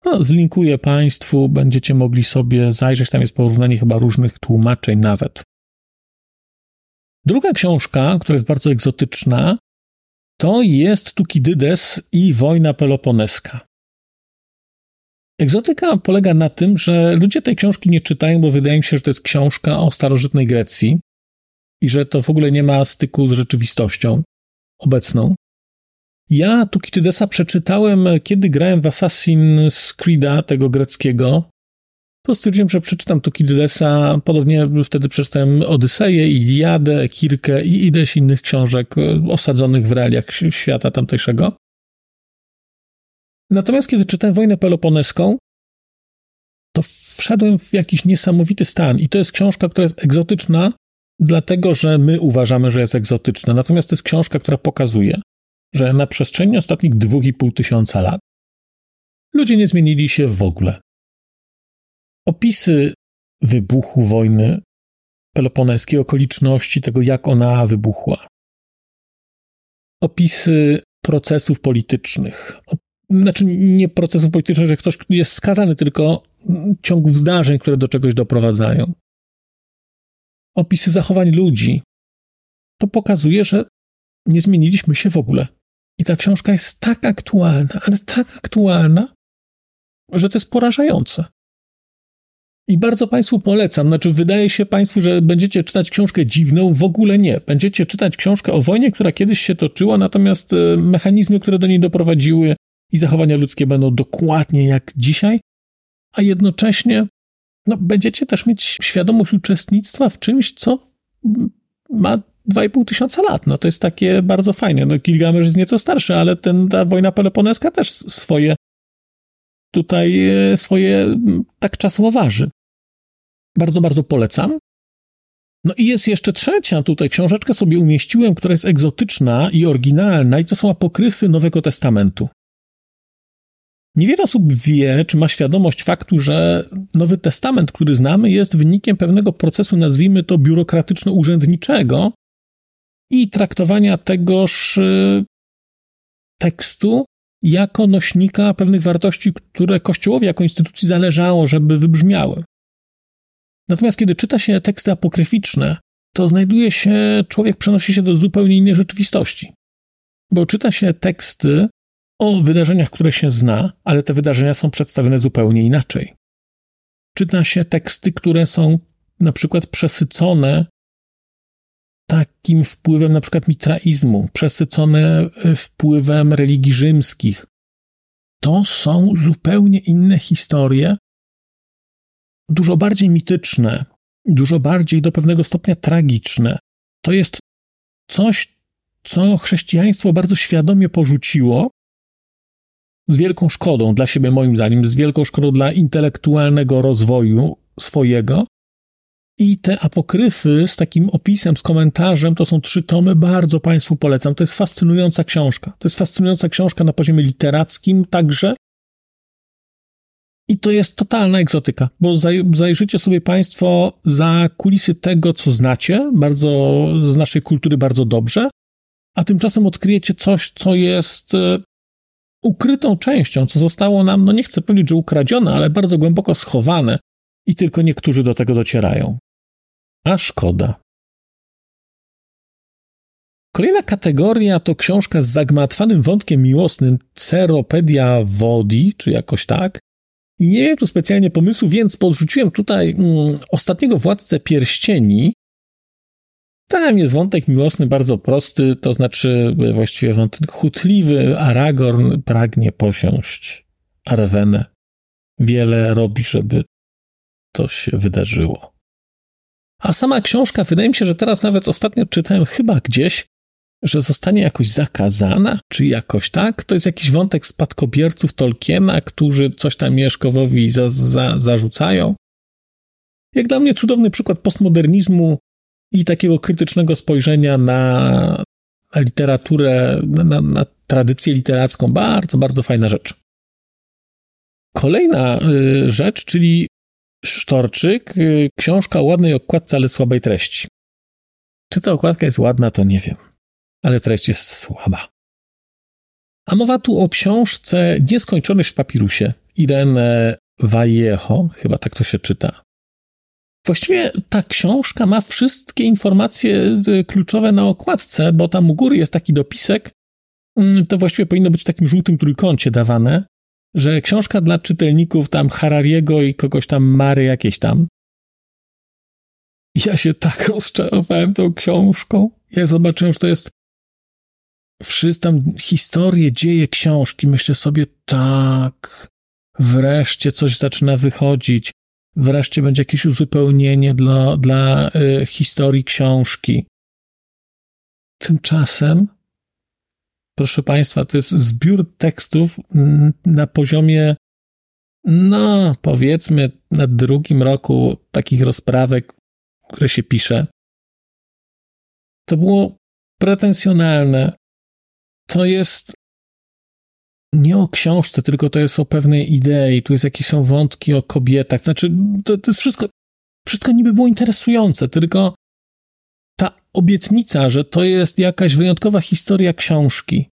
No, 0.06 0.24
zlinkuję 0.24 0.78
Państwu, 0.78 1.50
będziecie 1.50 1.94
mogli 1.94 2.24
sobie 2.24 2.74
zajrzeć, 2.74 3.10
tam 3.10 3.22
jest 3.22 3.36
porównanie 3.36 3.78
chyba 3.78 3.98
różnych 3.98 4.40
tłumaczeń 4.40 5.00
nawet. 5.00 5.44
Druga 7.26 7.52
książka, 7.52 8.18
która 8.22 8.34
jest 8.36 8.48
bardzo 8.48 8.72
egzotyczna, 8.72 9.58
to 10.38 10.62
jest 10.62 11.14
Tukidydes 11.14 12.02
i 12.12 12.34
wojna 12.34 12.74
peloponeska. 12.74 13.60
Egzotyka 15.40 15.98
polega 15.98 16.34
na 16.34 16.50
tym, 16.50 16.78
że 16.78 17.16
ludzie 17.16 17.42
tej 17.42 17.56
książki 17.56 17.90
nie 17.90 18.02
czytają, 18.02 18.42
bo 18.42 18.52
wydaje 18.52 18.78
mi 18.78 18.84
się, 18.84 18.98
że 18.98 19.04
to 19.04 19.10
jest 19.10 19.22
książka 19.22 19.80
o 19.80 19.92
starożytnej 19.92 20.48
Grecji 20.48 21.00
i 21.84 21.90
że 21.90 22.06
to 22.06 22.22
w 22.22 22.30
ogóle 22.30 22.52
nie 22.52 22.64
ma 22.64 22.86
styku 22.86 23.28
z 23.28 23.32
rzeczywistością 23.32 24.24
obecną. 24.80 25.36
Ja 26.30 26.66
Tukidydesa 26.66 27.28
przeczytałem, 27.28 28.08
kiedy 28.24 28.50
grałem 28.50 28.82
w 28.82 28.86
Assassin's 28.86 29.96
Creed'a, 29.96 30.44
tego 30.44 30.70
greckiego. 30.70 31.50
To 32.26 32.36
stwierdziłem, 32.36 32.70
że 32.70 32.82
przeczytam 32.82 33.22
Tukidydesa. 33.22 34.22
Podobnie 34.26 34.70
wtedy 34.86 35.10
przeczytałem 35.10 35.62
Odyseję, 35.62 36.28
Iliadę, 36.28 37.10
Kirkę 37.10 37.66
i 37.66 37.88
ileś 37.88 38.18
innych 38.18 38.42
książek 38.42 38.96
osadzonych 39.30 39.88
w 39.88 39.92
realiach 39.92 40.26
świata 40.50 40.92
tamtejszego. 40.92 41.58
Natomiast 43.50 43.88
kiedy 43.88 44.06
czytałem 44.06 44.34
Wojnę 44.34 44.58
Peloponeską, 44.58 45.38
to 46.76 46.82
wszedłem 47.18 47.60
w 47.60 47.74
jakiś 47.74 48.06
niesamowity 48.06 48.66
stan. 48.66 49.00
I 49.00 49.10
to 49.10 49.18
jest 49.18 49.32
książka, 49.32 49.70
która 49.70 49.84
jest 49.84 50.04
egzotyczna, 50.04 50.74
dlatego 51.20 51.74
że 51.74 51.98
my 51.98 52.20
uważamy, 52.20 52.72
że 52.72 52.82
jest 52.82 52.96
egzotyczna. 52.96 53.54
Natomiast 53.54 53.90
to 53.90 53.94
jest 53.94 54.04
książka, 54.04 54.40
która 54.40 54.58
pokazuje, 54.58 55.22
że 55.76 55.94
na 55.94 56.08
przestrzeni 56.08 56.58
ostatnich 56.58 56.96
dwóch 56.96 57.26
i 57.26 57.34
pół 57.34 57.52
tysiąca 57.52 58.02
lat 58.02 58.20
ludzie 59.34 59.58
nie 59.58 59.68
zmienili 59.68 60.10
się 60.10 60.28
w 60.28 60.44
ogóle. 60.44 60.82
Opisy 62.28 62.94
wybuchu 63.42 64.02
wojny 64.02 64.62
peloponeskiej, 65.36 66.00
okoliczności 66.00 66.82
tego, 66.82 67.02
jak 67.02 67.28
ona 67.28 67.68
wybuchła. 67.68 68.28
Opisy 70.02 70.82
procesów 71.06 71.60
politycznych. 71.60 72.62
Znaczy, 73.10 73.46
nie 73.46 73.90
procesów 73.90 74.32
politycznych, 74.32 74.68
że 74.68 74.78
ktoś 74.78 74.98
jest 75.10 75.32
skazany, 75.32 75.76
tylko 75.76 76.24
ciągów 76.82 77.16
zdarzeń, 77.16 77.60
które 77.60 77.78
do 77.78 77.88
czegoś 77.88 78.14
doprowadzają. 78.14 78.94
Opisy 80.56 80.92
zachowań 80.92 81.32
ludzi. 81.32 81.82
To 82.82 82.88
pokazuje, 82.88 83.44
że 83.44 83.66
nie 84.28 84.42
zmieniliśmy 84.42 84.96
się 84.96 85.10
w 85.10 85.18
ogóle. 85.18 85.48
I 86.00 86.04
ta 86.04 86.16
książka 86.16 86.52
jest 86.52 86.80
tak 86.80 87.06
aktualna, 87.06 87.82
ale 87.88 87.98
tak 87.98 88.38
aktualna, 88.38 89.14
że 90.14 90.30
to 90.30 90.38
jest 90.38 90.50
porażające. 90.50 91.26
I 92.68 92.78
bardzo 92.78 93.08
Państwu 93.08 93.40
polecam. 93.40 93.88
Znaczy, 93.88 94.12
wydaje 94.12 94.50
się 94.50 94.66
Państwu, 94.66 95.02
że 95.02 95.22
będziecie 95.22 95.64
czytać 95.64 95.90
książkę 95.90 96.26
dziwną, 96.26 96.74
w 96.74 96.84
ogóle 96.84 97.18
nie. 97.18 97.42
Będziecie 97.48 97.86
czytać 97.86 98.18
książkę 98.18 98.52
o 98.52 98.62
wojnie, 98.62 98.92
która 98.92 99.12
kiedyś 99.12 99.40
się 99.40 99.56
toczyła, 99.56 99.98
natomiast 99.98 100.54
e, 100.54 100.78
mechanizmy, 100.78 101.40
które 101.40 101.60
do 101.60 101.68
niej 101.68 101.80
doprowadziły 101.80 102.56
i 102.92 102.98
zachowania 102.98 103.38
ludzkie 103.38 103.68
będą 103.68 103.96
dokładnie 103.96 104.68
jak 104.68 104.92
dzisiaj, 104.96 105.40
a 106.14 106.22
jednocześnie 106.22 107.08
no, 107.68 107.78
będziecie 107.78 108.26
też 108.26 108.46
mieć 108.46 108.64
świadomość 108.82 109.34
uczestnictwa 109.34 110.10
w 110.10 110.20
czymś, 110.20 110.54
co 110.54 110.88
ma 111.90 112.18
2,5 112.52 112.86
tysiąca 112.86 113.22
lat. 113.22 113.48
No 113.48 113.58
to 113.58 113.68
jest 113.68 113.82
takie 113.82 114.22
bardzo 114.22 114.54
fajne. 114.54 114.86
No, 114.86 114.98
Gilgamesz 114.98 115.46
jest 115.46 115.58
nieco 115.58 115.80
starszy, 115.80 116.16
ale 116.16 116.36
ten, 116.36 116.68
ta 116.68 116.86
wojna 116.86 117.12
peloponeska 117.12 117.72
też 117.72 117.90
swoje 117.92 118.56
tutaj 119.72 120.30
e, 120.30 120.58
swoje 120.58 121.20
tak 121.60 121.78
czasowo 121.78 122.12
waży. 122.12 122.50
Bardzo, 123.58 123.82
bardzo 123.82 124.04
polecam. 124.04 124.60
No 125.64 125.74
i 125.78 125.86
jest 125.86 126.08
jeszcze 126.08 126.34
trzecia 126.34 126.84
tutaj 126.84 127.10
książeczkę 127.10 127.54
sobie 127.54 127.80
umieściłem, 127.80 128.36
która 128.36 128.52
jest 128.52 128.66
egzotyczna 128.66 129.50
i 129.54 129.66
oryginalna 129.66 130.40
i 130.40 130.46
to 130.46 130.56
są 130.56 130.70
apokryfy 130.70 131.30
Nowego 131.30 131.62
Testamentu. 131.62 132.30
Niewiele 133.96 134.24
osób 134.24 134.54
wie, 134.54 135.06
czy 135.06 135.18
ma 135.18 135.28
świadomość 135.28 135.84
faktu, 135.84 136.20
że 136.20 136.66
Nowy 136.94 137.18
Testament, 137.18 137.72
który 137.72 137.96
znamy, 137.96 138.30
jest 138.30 138.58
wynikiem 138.58 138.98
pewnego 138.98 139.34
procesu, 139.34 139.78
nazwijmy 139.78 140.24
to 140.24 140.38
biurokratyczno-urzędniczego, 140.38 142.12
i 143.14 143.30
traktowania 143.30 143.98
tegoż 143.98 144.78
y, 144.78 145.26
tekstu 146.40 147.06
jako 147.42 147.88
nośnika 147.88 148.54
pewnych 148.54 148.82
wartości, 148.82 149.34
które 149.34 149.80
Kościołowi 149.80 150.26
jako 150.26 150.44
instytucji 150.44 150.88
zależało, 150.88 151.48
żeby 151.48 151.78
wybrzmiały. 151.78 152.44
Natomiast 153.70 153.98
kiedy 153.98 154.16
czyta 154.16 154.40
się 154.40 154.62
teksty 154.62 154.92
apokryficzne, 154.92 155.78
to 156.16 156.30
znajduje 156.30 156.72
się, 156.72 157.24
człowiek 157.30 157.58
przenosi 157.58 157.94
się 157.94 158.02
do 158.02 158.16
zupełnie 158.16 158.58
innej 158.58 158.76
rzeczywistości. 158.76 159.54
Bo 160.32 160.46
czyta 160.46 160.72
się 160.72 160.94
teksty 160.94 161.68
o 162.24 162.42
wydarzeniach, 162.42 162.90
które 162.90 163.12
się 163.12 163.32
zna, 163.32 163.74
ale 163.84 164.04
te 164.04 164.14
wydarzenia 164.14 164.54
są 164.54 164.72
przedstawione 164.72 165.20
zupełnie 165.20 165.64
inaczej. 165.64 166.14
Czyta 167.18 167.44
się 167.44 167.66
teksty, 167.66 168.14
które 168.14 168.46
są 168.46 168.80
na 169.20 169.32
przykład 169.32 169.68
przesycone 169.68 170.66
takim 172.10 172.64
wpływem 172.64 173.14
na 173.14 173.22
przykład 173.22 173.48
mitraizmu, 173.48 174.30
przesycone 174.34 175.30
e, 175.36 175.56
wpływem 175.56 176.34
religii 176.34 176.74
rzymskich. 176.74 177.46
To 178.42 178.66
są 178.66 179.14
zupełnie 179.18 179.80
inne 179.80 180.20
historie, 180.20 180.98
dużo 182.50 182.78
bardziej 182.78 183.10
mityczne, 183.10 183.86
dużo 184.26 184.60
bardziej 184.60 185.02
do 185.02 185.12
pewnego 185.12 185.44
stopnia 185.44 185.76
tragiczne. 185.76 186.60
To 187.02 187.12
jest 187.12 187.40
coś, 188.10 188.58
co 189.04 189.38
chrześcijaństwo 189.38 190.14
bardzo 190.14 190.36
świadomie 190.36 190.90
porzuciło, 190.90 191.70
z 193.08 193.18
wielką 193.18 193.50
szkodą 193.50 193.96
dla 193.96 194.08
siebie, 194.08 194.32
moim 194.32 194.56
zdaniem, 194.56 194.86
z 194.86 194.96
wielką 194.96 195.26
szkodą 195.26 195.52
dla 195.52 195.72
intelektualnego 195.72 196.82
rozwoju 196.82 197.58
swojego, 197.80 198.46
i 199.38 199.58
te 199.58 199.80
apokryfy 199.80 200.68
z 200.68 200.76
takim 200.76 201.10
opisem, 201.10 201.58
z 201.58 201.62
komentarzem, 201.62 202.36
to 202.36 202.46
są 202.46 202.62
trzy 202.62 202.84
tomy, 202.84 203.16
bardzo 203.16 203.60
Państwu 203.60 203.96
polecam. 203.96 204.36
To 204.36 204.44
jest 204.44 204.54
fascynująca 204.54 205.24
książka. 205.24 205.74
To 205.80 205.88
jest 205.88 205.98
fascynująca 205.98 206.50
książka 206.50 206.84
na 206.84 206.94
poziomie 206.94 207.24
literackim 207.24 208.06
także. 208.06 208.56
I 210.50 210.58
to 210.58 210.72
jest 210.72 210.96
totalna 210.96 211.40
egzotyka, 211.40 211.90
bo 212.00 212.16
zajrzycie 212.54 213.00
sobie 213.00 213.22
Państwo 213.22 214.00
za 214.04 214.50
kulisy 214.58 214.96
tego, 214.96 215.34
co 215.34 215.52
znacie, 215.52 216.12
bardzo, 216.14 216.86
z 217.04 217.18
naszej 217.18 217.42
kultury 217.42 217.78
bardzo 217.78 218.06
dobrze, 218.06 218.50
a 219.16 219.24
tymczasem 219.24 219.66
odkryjecie 219.66 220.14
coś, 220.14 220.52
co 220.56 220.76
jest 220.76 221.34
e, 221.34 221.60
ukrytą 222.44 222.98
częścią, 222.98 223.46
co 223.46 223.60
zostało 223.60 224.04
nam, 224.04 224.26
no 224.26 224.32
nie 224.32 224.44
chcę 224.44 224.62
powiedzieć, 224.62 224.90
że 224.90 224.96
ukradzione, 224.96 225.54
ale 225.54 225.70
bardzo 225.70 225.98
głęboko 225.98 226.36
schowane 226.36 227.00
i 227.48 227.56
tylko 227.56 227.82
niektórzy 227.82 228.24
do 228.24 228.34
tego 228.34 228.56
docierają. 228.56 229.18
A 230.06 230.18
szkoda. 230.18 230.84
Kolejna 233.56 233.84
kategoria 233.84 234.60
to 234.60 234.76
książka 234.76 235.22
z 235.22 235.28
zagmatwanym 235.28 236.02
wątkiem 236.02 236.42
miłosnym 236.42 237.00
Ceropedia 237.16 238.22
Wodi, 238.24 238.94
czy 238.98 239.12
jakoś 239.12 239.46
tak. 239.46 239.80
I 240.40 240.48
nie 240.48 240.60
wiem 240.60 240.78
tu 240.78 240.88
specjalnie 240.88 241.32
pomysłu, 241.32 241.70
więc 241.70 241.98
podrzuciłem 241.98 242.52
tutaj 242.52 242.92
mm, 242.92 243.36
ostatniego 243.52 243.98
władcę 243.98 244.40
pierścieni. 244.40 245.34
Tam 246.68 246.98
jest 246.98 247.14
wątek 247.14 247.48
miłosny 247.48 247.88
bardzo 247.88 248.18
prosty, 248.18 248.76
to 248.76 248.94
znaczy 248.94 249.56
właściwie 249.74 250.14
wątek 250.14 250.52
chutliwy. 250.52 251.40
Aragorn 251.40 252.22
pragnie 252.22 252.72
posiąść 252.72 253.68
Arwenę. 254.06 254.66
Wiele 255.40 255.94
robi, 255.94 256.24
żeby 256.24 256.64
to 257.56 257.68
się 257.68 257.98
wydarzyło. 257.98 258.74
A 259.80 259.94
sama 259.94 260.22
książka, 260.22 260.64
wydaje 260.64 260.90
mi 260.90 260.96
się, 260.96 261.06
że 261.06 261.16
teraz 261.16 261.44
nawet 261.44 261.68
ostatnio 261.68 262.06
czytałem 262.06 262.46
chyba 262.46 262.80
gdzieś, 262.80 263.26
że 263.84 264.02
zostanie 264.02 264.42
jakoś 264.42 264.68
zakazana, 264.68 265.60
czy 265.72 265.86
jakoś 265.86 266.32
tak. 266.32 266.64
To 266.64 266.76
jest 266.76 266.86
jakiś 266.86 267.12
wątek 267.12 267.46
spadkobierców 267.46 268.34
Tolkiena, 268.34 269.02
którzy 269.02 269.50
coś 269.50 269.76
tam 269.76 269.96
Mieszkowowi 269.96 270.70
za, 270.70 270.90
za, 270.90 271.40
zarzucają. 271.40 272.16
Jak 273.36 273.48
dla 273.48 273.60
mnie 273.60 273.74
cudowny 273.74 274.12
przykład 274.12 274.40
postmodernizmu 274.40 275.38
i 275.94 276.06
takiego 276.06 276.40
krytycznego 276.40 276.96
spojrzenia 276.96 277.58
na 277.58 278.44
literaturę, 278.96 280.02
na, 280.04 280.42
na 280.42 280.66
tradycję 280.88 281.34
literacką. 281.34 281.88
Bardzo, 281.88 282.38
bardzo 282.38 282.64
fajna 282.64 282.90
rzecz. 282.90 283.14
Kolejna 284.76 285.40
y, 285.42 285.92
rzecz, 285.92 286.26
czyli 286.26 286.68
Sztorczyk, 287.26 288.18
y, 288.18 288.50
książka 288.60 289.00
o 289.00 289.04
ładnej 289.04 289.34
okładce, 289.34 289.78
ale 289.78 289.90
słabej 289.90 290.22
treści. 290.22 290.68
Czy 291.70 291.82
ta 291.82 291.92
okładka 291.92 292.26
jest 292.26 292.40
ładna, 292.40 292.72
to 292.72 292.84
nie 292.84 293.00
wiem 293.00 293.16
ale 293.84 294.00
treść 294.00 294.28
jest 294.28 294.52
słaba. 294.52 295.08
A 296.46 296.56
mowa 296.56 296.80
tu 296.80 297.00
o 297.00 297.10
książce 297.10 297.98
Nieskończoność 298.12 298.70
w 298.70 298.74
papirusie 298.74 299.34
Irene 299.56 300.38
Vallejo, 300.60 301.50
chyba 301.54 301.78
tak 301.78 301.96
to 301.96 302.04
się 302.04 302.20
czyta. 302.20 302.63
Właściwie 303.66 304.12
ta 304.30 304.44
książka 304.44 305.06
ma 305.06 305.22
wszystkie 305.22 305.84
informacje 305.84 306.84
y, 306.88 307.04
kluczowe 307.04 307.52
na 307.52 307.66
okładce, 307.66 308.34
bo 308.34 308.48
tam 308.48 308.72
u 308.72 308.76
góry 308.76 308.98
jest 308.98 309.14
taki 309.14 309.34
dopisek, 309.34 309.92
mm, 310.58 310.86
to 310.86 310.98
właściwie 310.98 311.26
powinno 311.26 311.52
być 311.52 311.62
w 311.62 311.66
takim 311.66 311.88
żółtym 311.88 312.18
trójkącie 312.18 312.72
dawane, 312.72 313.26
że 313.76 314.02
książka 314.02 314.42
dla 314.42 314.60
czytelników 314.60 315.30
tam 315.30 315.50
Harariego 315.50 316.22
i 316.22 316.36
kogoś 316.36 316.68
tam 316.68 316.84
Mary 316.84 317.24
jakieś 317.24 317.60
tam. 317.60 317.88
Ja 319.76 319.98
się 319.98 320.14
tak 320.14 320.48
rozczarowałem 320.48 321.34
tą 321.34 321.54
książką. 321.54 322.30
Ja 322.52 322.68
zobaczyłem, 322.68 323.14
że 323.14 323.20
to 323.20 323.28
jest 323.28 323.50
wszystkie 324.84 325.22
tam 325.22 325.58
historie, 325.60 326.32
dzieje 326.32 326.68
książki, 326.68 327.28
myślę 327.28 327.56
sobie, 327.56 327.86
tak, 328.06 329.08
wreszcie 329.60 330.32
coś 330.32 330.58
zaczyna 330.58 330.98
wychodzić, 330.98 331.72
wreszcie 332.16 332.62
będzie 332.62 332.82
jakieś 332.82 333.06
uzupełnienie 333.06 333.94
dla, 333.94 334.38
dla 334.38 334.92
y, 335.22 335.26
historii 335.26 335.84
książki. 335.84 336.66
Tymczasem, 338.18 339.08
proszę 340.38 340.64
Państwa, 340.64 341.06
to 341.06 341.18
jest 341.18 341.30
zbiór 341.30 341.98
tekstów 341.98 342.60
na 343.26 343.48
poziomie, 343.48 344.16
no, 345.04 345.76
powiedzmy, 345.82 346.52
na 346.72 346.88
drugim 346.88 347.44
roku 347.44 347.98
takich 348.12 348.42
rozprawek, 348.42 349.14
które 349.68 349.90
się 349.90 350.04
pisze. 350.04 350.48
To 352.26 352.38
było 352.38 352.78
pretensjonalne, 353.20 354.36
to 355.28 355.46
jest 355.46 355.94
nie 357.34 357.58
o 357.58 357.68
książce, 357.68 358.22
tylko 358.22 358.50
to 358.50 358.60
jest 358.60 358.80
o 358.80 358.86
pewnej 358.86 359.34
idei, 359.34 359.82
tu 359.82 359.94
jest 359.94 360.04
jakieś 360.04 360.28
są 360.28 360.44
wątki 360.44 360.94
o 360.94 361.04
kobietach, 361.04 361.64
znaczy 361.64 361.92
to, 362.26 362.38
to 362.38 362.52
jest 362.52 362.60
wszystko, 362.60 362.86
wszystko 363.48 363.72
niby 363.72 363.94
było 363.94 364.08
interesujące, 364.08 364.88
tylko 364.88 365.36
ta 366.40 366.52
obietnica, 366.74 367.50
że 367.50 367.64
to 367.64 367.84
jest 367.84 368.20
jakaś 368.20 368.56
wyjątkowa 368.56 369.02
historia 369.02 369.54
książki. 369.54 370.30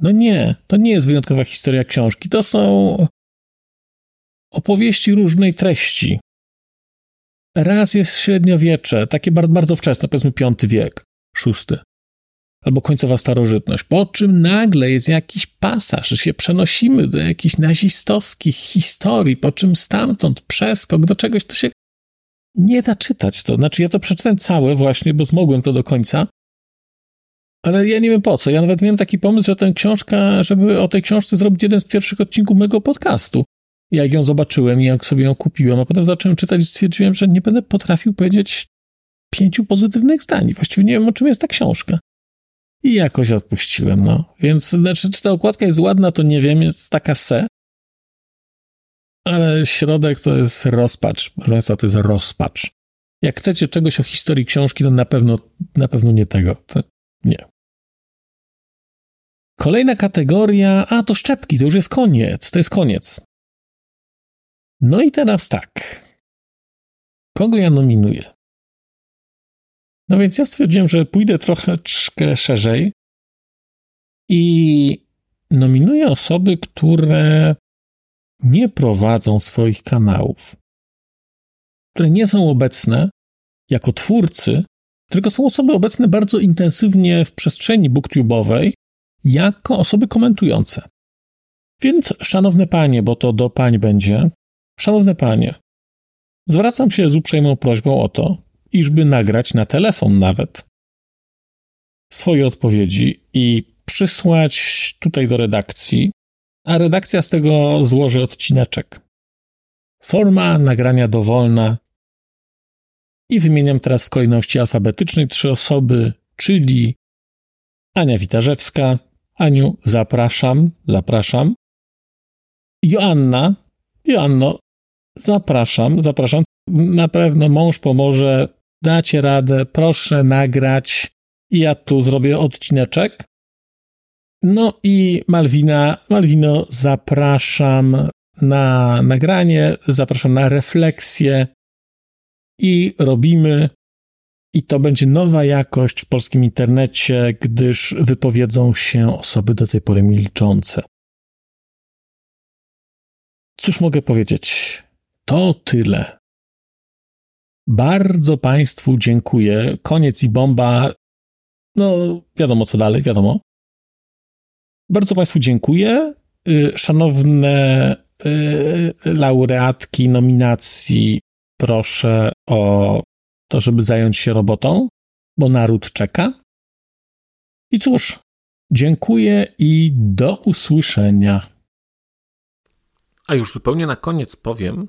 No 0.00 0.10
nie, 0.10 0.54
to 0.66 0.76
nie 0.76 0.90
jest 0.90 1.06
wyjątkowa 1.06 1.44
historia 1.44 1.84
książki, 1.84 2.28
to 2.28 2.42
są 2.42 3.06
opowieści 4.52 5.14
różnej 5.14 5.54
treści. 5.54 6.20
Raz 7.56 7.94
jest 7.94 8.18
średniowiecze, 8.18 9.06
takie 9.06 9.30
bardzo, 9.30 9.52
bardzo 9.52 9.76
wczesne, 9.76 10.08
powiedzmy 10.08 10.32
V 10.60 10.66
wiek, 10.68 11.04
szósty 11.36 11.78
albo 12.64 12.80
końcowa 12.80 13.18
starożytność, 13.18 13.84
po 13.84 14.06
czym 14.06 14.42
nagle 14.42 14.90
jest 14.90 15.08
jakiś 15.08 15.46
pasaż, 15.46 16.08
że 16.08 16.16
się 16.16 16.34
przenosimy 16.34 17.06
do 17.06 17.18
jakichś 17.18 17.58
nazistowskich 17.58 18.56
historii, 18.56 19.36
po 19.36 19.52
czym 19.52 19.76
stamtąd 19.76 20.40
przeskok 20.40 21.06
do 21.06 21.16
czegoś, 21.16 21.44
to 21.44 21.54
się 21.54 21.70
nie 22.54 22.82
da 22.82 22.94
czytać 22.94 23.42
to. 23.42 23.56
Znaczy, 23.56 23.82
ja 23.82 23.88
to 23.88 24.00
przeczytałem 24.00 24.38
całe 24.38 24.74
właśnie, 24.74 25.14
bo 25.14 25.24
zmogłem 25.24 25.62
to 25.62 25.72
do 25.72 25.84
końca, 25.84 26.26
ale 27.62 27.88
ja 27.88 27.98
nie 27.98 28.10
wiem 28.10 28.22
po 28.22 28.38
co. 28.38 28.50
Ja 28.50 28.60
nawet 28.60 28.82
miałem 28.82 28.96
taki 28.96 29.18
pomysł, 29.18 29.46
że 29.46 29.56
tę 29.56 29.72
książkę, 29.72 30.44
żeby 30.44 30.80
o 30.80 30.88
tej 30.88 31.02
książce 31.02 31.36
zrobić 31.36 31.62
jeden 31.62 31.80
z 31.80 31.84
pierwszych 31.84 32.20
odcinków 32.20 32.56
mojego 32.56 32.80
podcastu. 32.80 33.44
Jak 33.90 34.12
ją 34.12 34.24
zobaczyłem 34.24 34.80
jak 34.80 35.04
sobie 35.04 35.24
ją 35.24 35.34
kupiłem, 35.34 35.80
a 35.80 35.86
potem 35.86 36.04
zacząłem 36.04 36.36
czytać 36.36 36.60
i 36.60 36.64
stwierdziłem, 36.64 37.14
że 37.14 37.28
nie 37.28 37.40
będę 37.40 37.62
potrafił 37.62 38.14
powiedzieć 38.14 38.66
pięciu 39.30 39.64
pozytywnych 39.64 40.22
zdań. 40.22 40.52
Właściwie 40.52 40.84
nie 40.84 40.92
wiem, 40.92 41.08
o 41.08 41.12
czym 41.12 41.26
jest 41.26 41.40
ta 41.40 41.46
książka. 41.46 41.98
I 42.82 42.94
jakoś 42.94 43.32
odpuściłem, 43.32 44.04
no. 44.04 44.34
Więc, 44.40 44.70
znaczy, 44.70 45.10
czy 45.10 45.22
ta 45.22 45.30
okładka 45.30 45.66
jest 45.66 45.78
ładna, 45.78 46.12
to 46.12 46.22
nie 46.22 46.40
wiem, 46.40 46.62
jest 46.62 46.90
taka 46.90 47.14
se. 47.14 47.46
Ale 49.26 49.66
środek 49.66 50.20
to 50.20 50.36
jest 50.36 50.66
rozpacz. 50.66 51.30
Proszę 51.30 51.50
Państwa, 51.50 51.76
to 51.76 51.86
jest 51.86 51.96
rozpacz. 51.96 52.70
Jak 53.22 53.38
chcecie 53.38 53.68
czegoś 53.68 54.00
o 54.00 54.02
historii 54.02 54.46
książki, 54.46 54.84
to 54.84 54.90
na 54.90 55.04
pewno, 55.04 55.38
na 55.76 55.88
pewno 55.88 56.12
nie 56.12 56.26
tego. 56.26 56.54
To 56.54 56.80
nie. 57.24 57.44
Kolejna 59.58 59.96
kategoria, 59.96 60.86
a 60.88 61.02
to 61.02 61.14
szczepki, 61.14 61.58
to 61.58 61.64
już 61.64 61.74
jest 61.74 61.88
koniec, 61.88 62.50
to 62.50 62.58
jest 62.58 62.70
koniec. 62.70 63.20
No 64.80 65.02
i 65.02 65.10
teraz 65.10 65.48
tak. 65.48 65.70
Kogo 67.36 67.56
ja 67.56 67.70
nominuję? 67.70 68.39
No 70.10 70.18
więc 70.18 70.38
ja 70.38 70.46
stwierdziłem, 70.46 70.88
że 70.88 71.04
pójdę 71.04 71.38
trochę 71.38 71.76
szerzej 72.36 72.92
i 74.28 75.06
nominuję 75.50 76.06
osoby, 76.06 76.58
które 76.58 77.54
nie 78.42 78.68
prowadzą 78.68 79.40
swoich 79.40 79.82
kanałów, 79.82 80.56
które 81.94 82.10
nie 82.10 82.26
są 82.26 82.50
obecne 82.50 83.10
jako 83.70 83.92
twórcy, 83.92 84.64
tylko 85.10 85.30
są 85.30 85.46
osoby 85.46 85.72
obecne 85.72 86.08
bardzo 86.08 86.38
intensywnie 86.38 87.24
w 87.24 87.32
przestrzeni 87.32 87.90
booktube'owej 87.90 88.72
jako 89.24 89.78
osoby 89.78 90.08
komentujące. 90.08 90.88
Więc, 91.82 92.14
szanowne 92.22 92.66
panie, 92.66 93.02
bo 93.02 93.16
to 93.16 93.32
do 93.32 93.50
pań 93.50 93.78
będzie, 93.78 94.30
szanowne 94.80 95.14
panie, 95.14 95.54
zwracam 96.48 96.90
się 96.90 97.10
z 97.10 97.14
uprzejmą 97.14 97.56
prośbą 97.56 98.02
o 98.02 98.08
to, 98.08 98.49
iżby 98.72 99.04
nagrać 99.04 99.54
na 99.54 99.66
telefon 99.66 100.18
nawet 100.18 100.64
swoje 102.12 102.46
odpowiedzi 102.46 103.20
i 103.32 103.74
przysłać 103.84 104.54
tutaj 104.98 105.26
do 105.26 105.36
redakcji, 105.36 106.12
a 106.66 106.78
redakcja 106.78 107.22
z 107.22 107.28
tego 107.28 107.84
złoży 107.84 108.22
odcineczek. 108.22 109.00
Forma 110.02 110.58
nagrania 110.58 111.08
dowolna. 111.08 111.78
I 113.30 113.40
wymieniam 113.40 113.80
teraz 113.80 114.04
w 114.04 114.08
kolejności 114.08 114.58
alfabetycznej 114.58 115.28
trzy 115.28 115.50
osoby, 115.50 116.12
czyli 116.36 116.94
Ania 117.94 118.18
Witarzewska. 118.18 118.98
Aniu, 119.34 119.76
zapraszam, 119.84 120.70
zapraszam. 120.88 121.54
Joanna, 122.82 123.56
Joanno, 124.04 124.58
zapraszam, 125.18 126.02
zapraszam. 126.02 126.44
Na 126.68 127.08
pewno 127.08 127.48
mąż 127.48 127.78
pomoże 127.78 128.59
dacie 128.82 129.20
radę, 129.20 129.66
proszę 129.66 130.24
nagrać 130.24 131.10
ja 131.50 131.74
tu 131.74 132.00
zrobię 132.00 132.38
odcineczek. 132.38 133.24
No 134.42 134.80
i 134.82 135.22
Malwina, 135.28 135.96
Malwino, 136.10 136.66
zapraszam 136.68 138.08
na 138.42 139.02
nagranie, 139.02 139.76
zapraszam 139.88 140.34
na 140.34 140.48
refleksję 140.48 141.46
i 142.58 142.94
robimy. 142.98 143.70
I 144.54 144.62
to 144.62 144.80
będzie 144.80 145.06
nowa 145.06 145.44
jakość 145.44 146.00
w 146.00 146.06
polskim 146.06 146.44
internecie, 146.44 147.36
gdyż 147.40 147.94
wypowiedzą 147.98 148.74
się 148.74 149.18
osoby 149.18 149.54
do 149.54 149.66
tej 149.66 149.80
pory 149.80 150.02
milczące. 150.02 150.82
Cóż 153.56 153.80
mogę 153.80 154.02
powiedzieć? 154.02 154.82
To 155.24 155.54
tyle. 155.54 156.19
Bardzo 157.72 158.36
Państwu 158.36 158.96
dziękuję. 158.98 159.78
Koniec 159.82 160.22
i 160.22 160.28
bomba. 160.28 160.90
no 161.76 161.96
wiadomo 162.36 162.66
co 162.66 162.78
dalej, 162.78 163.02
wiadomo. 163.02 163.40
Bardzo 164.88 165.14
Państwu 165.14 165.38
dziękuję. 165.38 166.14
Y, 166.48 166.72
szanowne 166.76 167.96
y, 168.26 168.94
laureatki 169.04 170.08
nominacji, 170.08 171.20
proszę 171.60 172.32
o 172.48 173.02
to, 173.50 173.60
żeby 173.60 173.82
zająć 173.82 174.16
się 174.16 174.32
robotą, 174.32 174.88
bo 175.38 175.48
naród 175.48 175.92
czeka. 175.92 176.40
I 177.70 177.78
cóż, 177.78 178.20
dziękuję 178.72 179.46
i 179.58 179.90
do 179.94 180.36
usłyszenia. 180.36 181.46
A 183.26 183.34
już 183.34 183.52
zupełnie 183.52 183.86
na 183.86 183.96
koniec 183.96 184.36
powiem, 184.36 184.88